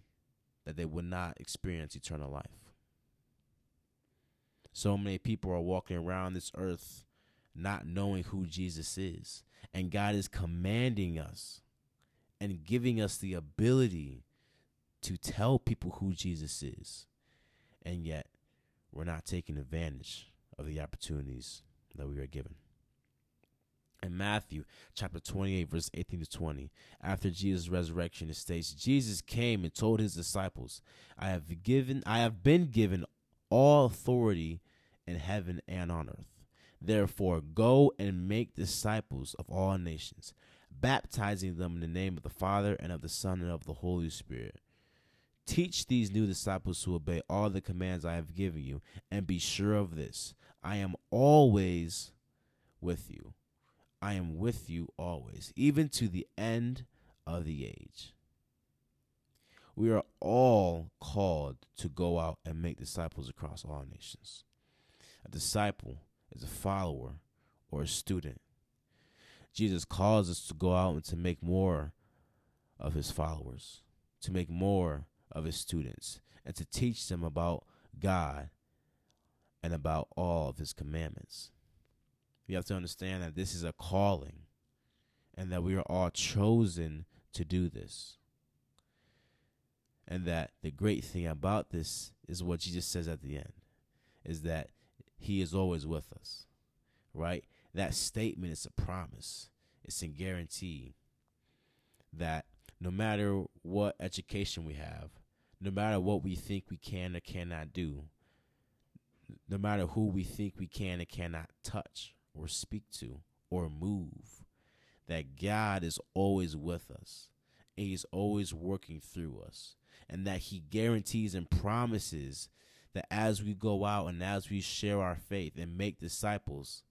that 0.64 0.76
they 0.76 0.84
would 0.84 1.04
not 1.04 1.36
experience 1.40 1.94
eternal 1.96 2.30
life. 2.30 2.46
So 4.72 4.96
many 4.96 5.18
people 5.18 5.52
are 5.52 5.60
walking 5.60 5.96
around 5.96 6.34
this 6.34 6.50
earth 6.56 7.04
not 7.54 7.86
knowing 7.86 8.24
who 8.24 8.46
Jesus 8.46 8.96
is. 8.96 9.42
And 9.74 9.90
God 9.90 10.14
is 10.14 10.28
commanding 10.28 11.18
us 11.18 11.60
and 12.40 12.64
giving 12.64 13.00
us 13.00 13.16
the 13.16 13.34
ability 13.34 14.24
to 15.02 15.16
tell 15.16 15.58
people 15.58 15.98
who 16.00 16.12
Jesus 16.12 16.62
is. 16.62 17.06
And 17.84 18.04
yet, 18.04 18.26
we're 18.92 19.04
not 19.04 19.24
taking 19.24 19.56
advantage 19.56 20.30
of 20.58 20.66
the 20.66 20.80
opportunities 20.80 21.62
that 21.96 22.08
we 22.08 22.18
are 22.18 22.26
given 22.26 22.54
in 24.02 24.16
Matthew 24.16 24.64
chapter 24.94 25.20
28, 25.20 25.68
verse 25.68 25.90
18 25.94 26.20
to 26.20 26.26
20, 26.26 26.70
after 27.02 27.30
Jesus' 27.30 27.68
resurrection, 27.68 28.30
it 28.30 28.36
states, 28.36 28.72
Jesus 28.72 29.20
came 29.20 29.64
and 29.64 29.72
told 29.72 30.00
his 30.00 30.14
disciples, 30.14 30.82
I 31.18 31.28
have 31.28 31.62
given 31.62 32.02
I 32.04 32.18
have 32.18 32.42
been 32.42 32.66
given 32.66 33.04
all 33.50 33.86
authority 33.86 34.60
in 35.06 35.16
heaven 35.16 35.60
and 35.68 35.92
on 35.92 36.08
earth. 36.08 36.44
Therefore, 36.80 37.40
go 37.40 37.92
and 37.98 38.28
make 38.28 38.54
disciples 38.54 39.34
of 39.38 39.48
all 39.48 39.78
nations, 39.78 40.34
baptizing 40.70 41.56
them 41.56 41.74
in 41.74 41.80
the 41.80 41.86
name 41.86 42.16
of 42.16 42.24
the 42.24 42.30
Father 42.30 42.76
and 42.80 42.90
of 42.90 43.02
the 43.02 43.08
Son 43.08 43.40
and 43.40 43.50
of 43.50 43.64
the 43.64 43.74
Holy 43.74 44.10
Spirit. 44.10 44.56
Teach 45.46 45.86
these 45.86 46.10
new 46.10 46.26
disciples 46.26 46.82
to 46.82 46.94
obey 46.94 47.20
all 47.28 47.50
the 47.50 47.60
commands 47.60 48.04
I 48.04 48.14
have 48.14 48.34
given 48.34 48.62
you, 48.62 48.80
and 49.10 49.26
be 49.26 49.38
sure 49.38 49.74
of 49.74 49.96
this 49.96 50.34
I 50.62 50.76
am 50.76 50.94
always 51.10 52.12
with 52.80 53.10
you 53.10 53.34
I 54.02 54.14
am 54.14 54.36
with 54.36 54.68
you 54.68 54.88
always, 54.98 55.52
even 55.54 55.88
to 55.90 56.08
the 56.08 56.26
end 56.36 56.84
of 57.24 57.44
the 57.44 57.66
age. 57.66 58.12
We 59.76 59.92
are 59.92 60.02
all 60.20 60.90
called 61.00 61.58
to 61.78 61.88
go 61.88 62.18
out 62.18 62.38
and 62.44 62.60
make 62.60 62.78
disciples 62.78 63.28
across 63.28 63.64
all 63.64 63.86
nations. 63.88 64.42
A 65.24 65.30
disciple 65.30 65.98
is 66.34 66.42
a 66.42 66.48
follower 66.48 67.20
or 67.70 67.82
a 67.82 67.86
student. 67.86 68.40
Jesus 69.54 69.84
calls 69.84 70.28
us 70.28 70.46
to 70.48 70.54
go 70.54 70.74
out 70.74 70.94
and 70.94 71.04
to 71.04 71.16
make 71.16 71.40
more 71.40 71.92
of 72.80 72.94
his 72.94 73.12
followers, 73.12 73.82
to 74.22 74.32
make 74.32 74.50
more 74.50 75.06
of 75.30 75.44
his 75.44 75.56
students, 75.56 76.20
and 76.44 76.56
to 76.56 76.64
teach 76.64 77.06
them 77.06 77.22
about 77.22 77.64
God 78.00 78.50
and 79.62 79.72
about 79.72 80.08
all 80.16 80.48
of 80.48 80.58
his 80.58 80.72
commandments. 80.72 81.52
You 82.46 82.56
have 82.56 82.64
to 82.66 82.74
understand 82.74 83.22
that 83.22 83.34
this 83.34 83.54
is 83.54 83.64
a 83.64 83.72
calling 83.72 84.40
and 85.36 85.50
that 85.52 85.62
we 85.62 85.74
are 85.74 85.82
all 85.82 86.10
chosen 86.10 87.06
to 87.32 87.44
do 87.44 87.68
this. 87.68 88.18
And 90.06 90.24
that 90.26 90.50
the 90.62 90.70
great 90.70 91.04
thing 91.04 91.26
about 91.26 91.70
this 91.70 92.12
is 92.28 92.42
what 92.42 92.60
Jesus 92.60 92.84
says 92.84 93.08
at 93.08 93.22
the 93.22 93.36
end 93.36 93.52
is 94.24 94.42
that 94.42 94.68
he 95.16 95.40
is 95.40 95.54
always 95.54 95.86
with 95.86 96.12
us. 96.12 96.46
Right? 97.14 97.44
That 97.74 97.94
statement 97.94 98.52
is 98.52 98.66
a 98.66 98.82
promise. 98.82 99.48
It's 99.84 100.02
a 100.02 100.08
guarantee 100.08 100.94
that 102.12 102.44
no 102.80 102.90
matter 102.90 103.44
what 103.62 103.96
education 104.00 104.64
we 104.64 104.74
have, 104.74 105.10
no 105.60 105.70
matter 105.70 106.00
what 106.00 106.22
we 106.22 106.34
think 106.34 106.64
we 106.68 106.76
can 106.76 107.16
or 107.16 107.20
cannot 107.20 107.72
do, 107.72 108.04
no 109.48 109.56
matter 109.56 109.86
who 109.86 110.06
we 110.06 110.24
think 110.24 110.54
we 110.58 110.66
can 110.66 111.00
and 111.00 111.08
cannot 111.08 111.48
touch, 111.62 112.14
or 112.34 112.48
speak 112.48 112.84
to 112.98 113.20
or 113.50 113.68
move. 113.68 114.44
That 115.08 115.40
God 115.40 115.84
is 115.84 115.98
always 116.14 116.56
with 116.56 116.90
us. 116.90 117.28
And 117.76 117.86
he's 117.86 118.06
always 118.12 118.54
working 118.54 119.00
through 119.00 119.42
us. 119.46 119.74
And 120.08 120.26
that 120.26 120.38
he 120.38 120.62
guarantees 120.70 121.34
and 121.34 121.50
promises 121.50 122.48
that 122.94 123.06
as 123.10 123.42
we 123.42 123.54
go 123.54 123.84
out 123.84 124.06
and 124.06 124.22
as 124.22 124.50
we 124.50 124.60
share 124.60 125.00
our 125.00 125.16
faith 125.16 125.58
and 125.58 125.76
make 125.76 125.98
disciples, 125.98 126.82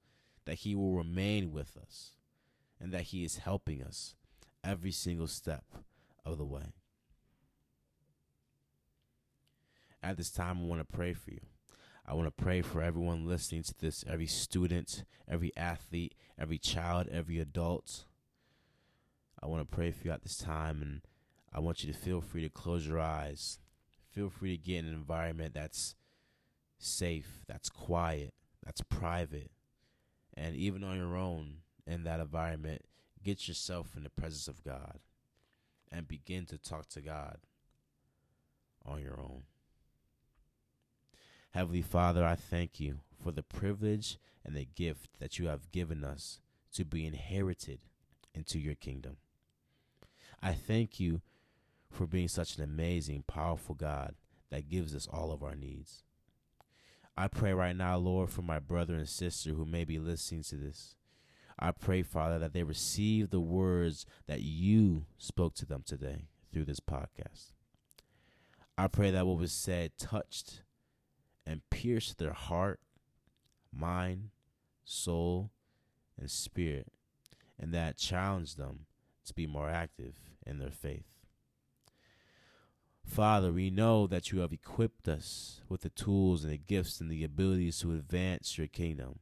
that 0.45 0.55
he 0.55 0.75
will 0.75 0.93
remain 0.93 1.51
with 1.51 1.77
us 1.77 2.11
and 2.79 2.91
that 2.91 3.03
he 3.03 3.23
is 3.23 3.37
helping 3.37 3.83
us 3.83 4.15
every 4.63 4.91
single 4.91 5.27
step 5.27 5.63
of 6.25 6.37
the 6.37 6.45
way. 6.45 6.73
At 10.03 10.17
this 10.17 10.31
time, 10.31 10.59
I 10.59 10.63
want 10.63 10.81
to 10.81 10.97
pray 10.97 11.13
for 11.13 11.31
you. 11.31 11.41
I 12.11 12.13
want 12.13 12.27
to 12.27 12.43
pray 12.43 12.61
for 12.61 12.81
everyone 12.81 13.25
listening 13.25 13.63
to 13.63 13.73
this, 13.79 14.03
every 14.05 14.27
student, 14.27 15.05
every 15.29 15.53
athlete, 15.55 16.13
every 16.37 16.57
child, 16.57 17.07
every 17.09 17.39
adult. 17.39 18.03
I 19.41 19.47
want 19.47 19.61
to 19.61 19.75
pray 19.75 19.91
for 19.91 20.07
you 20.07 20.11
at 20.11 20.21
this 20.21 20.35
time, 20.35 20.81
and 20.81 21.01
I 21.53 21.61
want 21.61 21.85
you 21.85 21.93
to 21.93 21.97
feel 21.97 22.19
free 22.19 22.41
to 22.41 22.49
close 22.49 22.85
your 22.85 22.99
eyes. 22.99 23.59
Feel 24.09 24.29
free 24.29 24.57
to 24.57 24.61
get 24.61 24.79
in 24.79 24.87
an 24.87 24.93
environment 24.93 25.53
that's 25.53 25.95
safe, 26.77 27.45
that's 27.47 27.69
quiet, 27.69 28.33
that's 28.61 28.81
private. 28.81 29.51
And 30.33 30.53
even 30.57 30.83
on 30.83 30.97
your 30.97 31.15
own 31.15 31.59
in 31.87 32.03
that 32.03 32.19
environment, 32.19 32.81
get 33.23 33.47
yourself 33.47 33.95
in 33.95 34.03
the 34.03 34.09
presence 34.09 34.49
of 34.49 34.61
God 34.65 34.99
and 35.89 36.09
begin 36.09 36.45
to 36.47 36.57
talk 36.57 36.89
to 36.89 36.99
God 36.99 37.37
on 38.85 39.01
your 39.01 39.17
own. 39.17 39.43
Heavenly 41.51 41.81
Father, 41.81 42.23
I 42.23 42.35
thank 42.35 42.79
you 42.79 42.99
for 43.21 43.31
the 43.31 43.43
privilege 43.43 44.17
and 44.45 44.55
the 44.55 44.67
gift 44.73 45.09
that 45.19 45.37
you 45.37 45.47
have 45.47 45.71
given 45.71 46.03
us 46.03 46.39
to 46.73 46.85
be 46.85 47.05
inherited 47.05 47.79
into 48.33 48.57
your 48.57 48.75
kingdom. 48.75 49.17
I 50.41 50.53
thank 50.53 50.99
you 50.99 51.21
for 51.89 52.07
being 52.07 52.29
such 52.29 52.57
an 52.57 52.63
amazing, 52.63 53.25
powerful 53.27 53.75
God 53.75 54.15
that 54.49 54.69
gives 54.69 54.95
us 54.95 55.07
all 55.11 55.31
of 55.31 55.43
our 55.43 55.55
needs. 55.55 56.03
I 57.17 57.27
pray 57.27 57.51
right 57.51 57.75
now, 57.75 57.97
Lord, 57.97 58.29
for 58.29 58.41
my 58.41 58.59
brother 58.59 58.95
and 58.95 59.07
sister 59.07 59.51
who 59.51 59.65
may 59.65 59.83
be 59.83 59.99
listening 59.99 60.43
to 60.43 60.55
this. 60.55 60.95
I 61.59 61.71
pray, 61.71 62.01
Father, 62.01 62.39
that 62.39 62.53
they 62.53 62.63
receive 62.63 63.29
the 63.29 63.41
words 63.41 64.05
that 64.25 64.41
you 64.41 65.05
spoke 65.17 65.53
to 65.55 65.65
them 65.65 65.83
today 65.85 66.29
through 66.51 66.65
this 66.65 66.79
podcast. 66.79 67.51
I 68.77 68.87
pray 68.87 69.11
that 69.11 69.27
what 69.27 69.37
was 69.37 69.51
said 69.51 69.91
touched 69.97 70.61
and 71.45 71.69
pierce 71.69 72.13
their 72.13 72.33
heart, 72.33 72.79
mind, 73.73 74.29
soul, 74.83 75.51
and 76.19 76.29
spirit, 76.29 76.91
and 77.59 77.73
that 77.73 77.97
challenge 77.97 78.55
them 78.55 78.85
to 79.25 79.33
be 79.33 79.47
more 79.47 79.69
active 79.69 80.15
in 80.45 80.59
their 80.59 80.71
faith. 80.71 81.05
Father, 83.03 83.51
we 83.51 83.69
know 83.69 84.07
that 84.07 84.31
you 84.31 84.39
have 84.39 84.53
equipped 84.53 85.07
us 85.07 85.61
with 85.67 85.81
the 85.81 85.89
tools 85.89 86.43
and 86.43 86.53
the 86.53 86.57
gifts 86.57 87.01
and 87.01 87.09
the 87.09 87.23
abilities 87.23 87.79
to 87.79 87.91
advance 87.91 88.57
your 88.57 88.67
kingdom. 88.67 89.19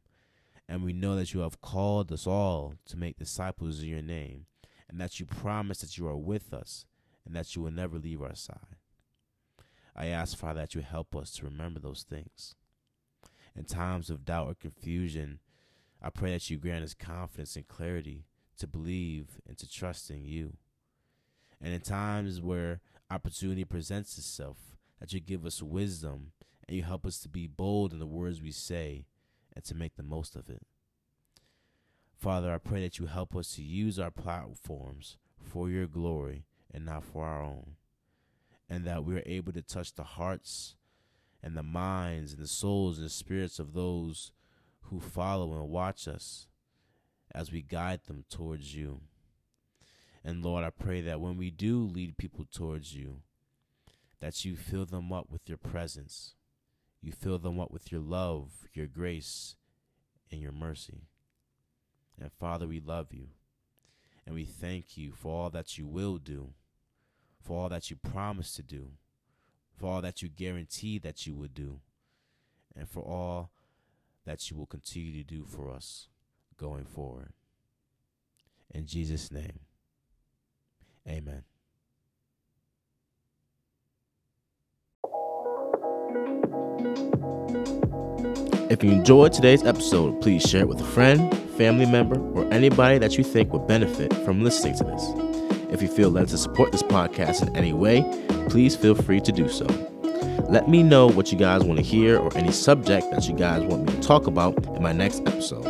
And 0.67 0.84
we 0.84 0.93
know 0.93 1.15
that 1.15 1.34
you 1.34 1.39
have 1.39 1.62
called 1.62 2.12
us 2.12 2.27
all 2.27 2.75
to 2.86 2.97
make 2.97 3.17
disciples 3.17 3.79
of 3.79 3.86
your 3.86 4.01
name, 4.01 4.45
and 4.89 4.99
that 4.99 5.19
you 5.19 5.25
promise 5.25 5.82
that 5.82 5.97
you 5.97 6.08
are 6.08 6.17
with 6.17 6.53
us 6.53 6.86
and 7.25 7.36
that 7.36 7.55
you 7.55 7.62
will 7.62 7.71
never 7.71 7.97
leave 7.97 8.21
our 8.21 8.36
side. 8.36 8.79
I 9.99 10.07
ask, 10.07 10.38
Father, 10.38 10.62
that 10.62 10.73
you 10.73 10.81
help 10.81 11.13
us 11.13 11.31
to 11.33 11.45
remember 11.45 11.79
those 11.79 12.05
things. 12.09 12.55
In 13.53 13.65
times 13.65 14.09
of 14.09 14.23
doubt 14.23 14.47
or 14.47 14.55
confusion, 14.55 15.39
I 16.01 16.09
pray 16.09 16.31
that 16.31 16.49
you 16.49 16.57
grant 16.57 16.85
us 16.85 16.93
confidence 16.93 17.57
and 17.57 17.67
clarity 17.67 18.23
to 18.59 18.67
believe 18.67 19.41
and 19.45 19.57
to 19.57 19.69
trust 19.69 20.09
in 20.09 20.23
you. 20.23 20.53
And 21.62 21.73
in 21.73 21.81
times 21.81 22.39
where 22.39 22.79
opportunity 23.12 23.65
presents 23.65 24.17
itself, 24.17 24.57
that 25.01 25.12
you 25.12 25.19
give 25.19 25.45
us 25.45 25.62
wisdom 25.62 26.31
and 26.65 26.77
you 26.77 26.83
help 26.83 27.05
us 27.05 27.19
to 27.19 27.29
be 27.29 27.47
bold 27.47 27.91
in 27.91 27.99
the 27.99 28.07
words 28.07 28.41
we 28.41 28.51
say 28.51 29.05
and 29.53 29.65
to 29.65 29.75
make 29.75 29.97
the 29.97 30.03
most 30.03 30.38
of 30.38 30.49
it. 30.49 30.62
Father, 32.17 32.53
I 32.53 32.57
pray 32.57 32.81
that 32.83 32.99
you 32.99 33.07
help 33.07 33.35
us 33.35 33.55
to 33.55 33.63
use 33.63 33.99
our 33.99 34.12
platforms 34.12 35.17
for 35.41 35.69
your 35.69 35.88
glory 35.88 36.45
and 36.73 36.85
not 36.85 37.03
for 37.03 37.25
our 37.25 37.41
own, 37.41 37.75
and 38.69 38.86
that 38.86 39.03
we 39.03 39.15
are 39.15 39.23
able 39.25 39.51
to 39.53 39.62
touch 39.62 39.93
the 39.93 40.03
hearts 40.03 40.75
and 41.41 41.55
the 41.55 41.63
minds 41.63 42.34
and 42.34 42.41
the 42.41 42.47
souls 42.47 42.97
and 42.97 43.05
the 43.05 43.10
spirits 43.10 43.60
of 43.60 43.73
those 43.73 44.32
who 44.84 44.99
follow 44.99 45.53
and 45.53 45.69
watch 45.69 46.08
us 46.08 46.47
as 47.34 47.51
we 47.51 47.62
guide 47.62 48.01
them 48.05 48.25
towards 48.29 48.75
you. 48.75 49.01
And 50.23 50.43
Lord, 50.43 50.63
I 50.63 50.69
pray 50.69 51.01
that 51.01 51.21
when 51.21 51.38
we 51.38 51.49
do 51.49 51.79
lead 51.84 52.17
people 52.17 52.45
towards 52.51 52.93
you, 52.93 53.21
that 54.19 54.43
you 54.43 54.55
fill 54.55 54.86
them 54.86 55.13
up 55.13 55.27
with 55.32 55.47
your 55.47 55.58
presence. 55.58 56.36
You 57.01 57.12
fill 57.12 57.39
them 57.39 57.60
up 57.60 57.71
with 57.71 57.91
your 57.91 58.01
love, 58.01 58.67
your 58.73 58.88
grace, 58.88 59.55
and 60.32 60.41
your 60.41 60.51
mercy. 60.51 61.03
And 62.19 62.32
Father, 62.34 62.67
we 62.67 62.82
love 62.82 63.13
you. 63.13 63.27
And 64.25 64.36
we 64.36 64.43
thank 64.43 64.97
you 64.97 65.13
for 65.13 65.43
all 65.43 65.49
that 65.51 65.77
you 65.77 65.88
will 65.88 66.17
do, 66.17 66.49
for 67.41 67.63
all 67.63 67.69
that 67.69 67.89
you 67.89 67.95
promised 67.95 68.56
to 68.58 68.63
do, 68.63 68.91
for 69.75 69.88
all 69.88 70.02
that 70.02 70.21
you 70.21 70.30
guarantee 70.30 70.99
that 70.99 71.25
you 71.25 71.36
would 71.36 71.54
do, 71.54 71.80
and 72.75 72.88
for 72.88 73.02
all 73.02 73.52
that 74.25 74.49
you 74.49 74.58
will 74.58 74.65
continue 74.65 75.12
to 75.12 75.23
do 75.23 75.43
for 75.45 75.71
us 75.71 76.08
going 76.58 76.86
forward. 76.86 77.34
In 78.73 78.86
Jesus' 78.86 79.32
name, 79.32 79.60
amen. 81.08 81.43
If 88.69 88.84
you 88.84 88.91
enjoyed 88.91 89.34
today's 89.34 89.63
episode, 89.63 90.21
please 90.21 90.43
share 90.43 90.62
it 90.62 90.67
with 90.67 90.80
a 90.80 90.84
friend, 90.84 91.36
family 91.58 91.88
member, 91.88 92.19
or 92.39 92.45
anybody 92.54 92.99
that 92.99 93.17
you 93.17 93.23
think 93.23 93.52
would 93.52 93.65
benefit 93.65 94.13
from 94.13 94.43
listening 94.43 94.78
to 94.78 94.84
this. 94.84 95.29
If 95.71 95.82
you 95.82 95.88
feel 95.88 96.10
led 96.10 96.27
to 96.29 96.38
support 96.38 96.71
this 96.71 96.84
podcast 96.84 97.47
in 97.47 97.55
any 97.55 97.73
way, 97.73 98.03
please 98.49 98.75
feel 98.75 98.95
free 98.95 99.21
to 99.21 99.32
do 99.32 99.49
so. 99.49 99.65
Let 100.49 100.67
me 100.67 100.82
know 100.82 101.08
what 101.08 101.32
you 101.32 101.38
guys 101.38 101.63
want 101.63 101.77
to 101.77 101.86
hear 101.86 102.17
or 102.17 102.36
any 102.36 102.51
subject 102.51 103.12
that 103.12 103.27
you 103.27 103.36
guys 103.36 103.62
want 103.63 103.86
me 103.86 103.93
to 103.93 104.01
talk 104.01 104.25
about 104.25 104.55
in 104.75 104.82
my 104.82 104.91
next 104.91 105.21
episode. 105.27 105.65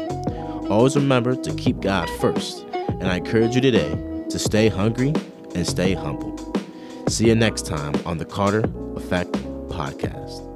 Always 0.70 0.96
remember 0.96 1.36
to 1.36 1.54
keep 1.56 1.82
God 1.82 2.10
first, 2.22 2.66
and 2.74 3.08
I 3.08 3.18
encourage 3.18 3.56
you 3.56 3.62
today 3.62 3.90
to 4.30 4.40
stay 4.40 4.70
hungry 4.70 5.14
and 5.56 5.68
stay 5.68 5.94
humble. 5.94 6.38
See 7.08 7.28
you 7.28 7.36
next 7.36 7.66
time 7.66 7.94
on 8.06 8.20
the 8.20 8.26
Carter 8.26 8.64
Effect 8.96 9.34
Podcast. 9.68 10.49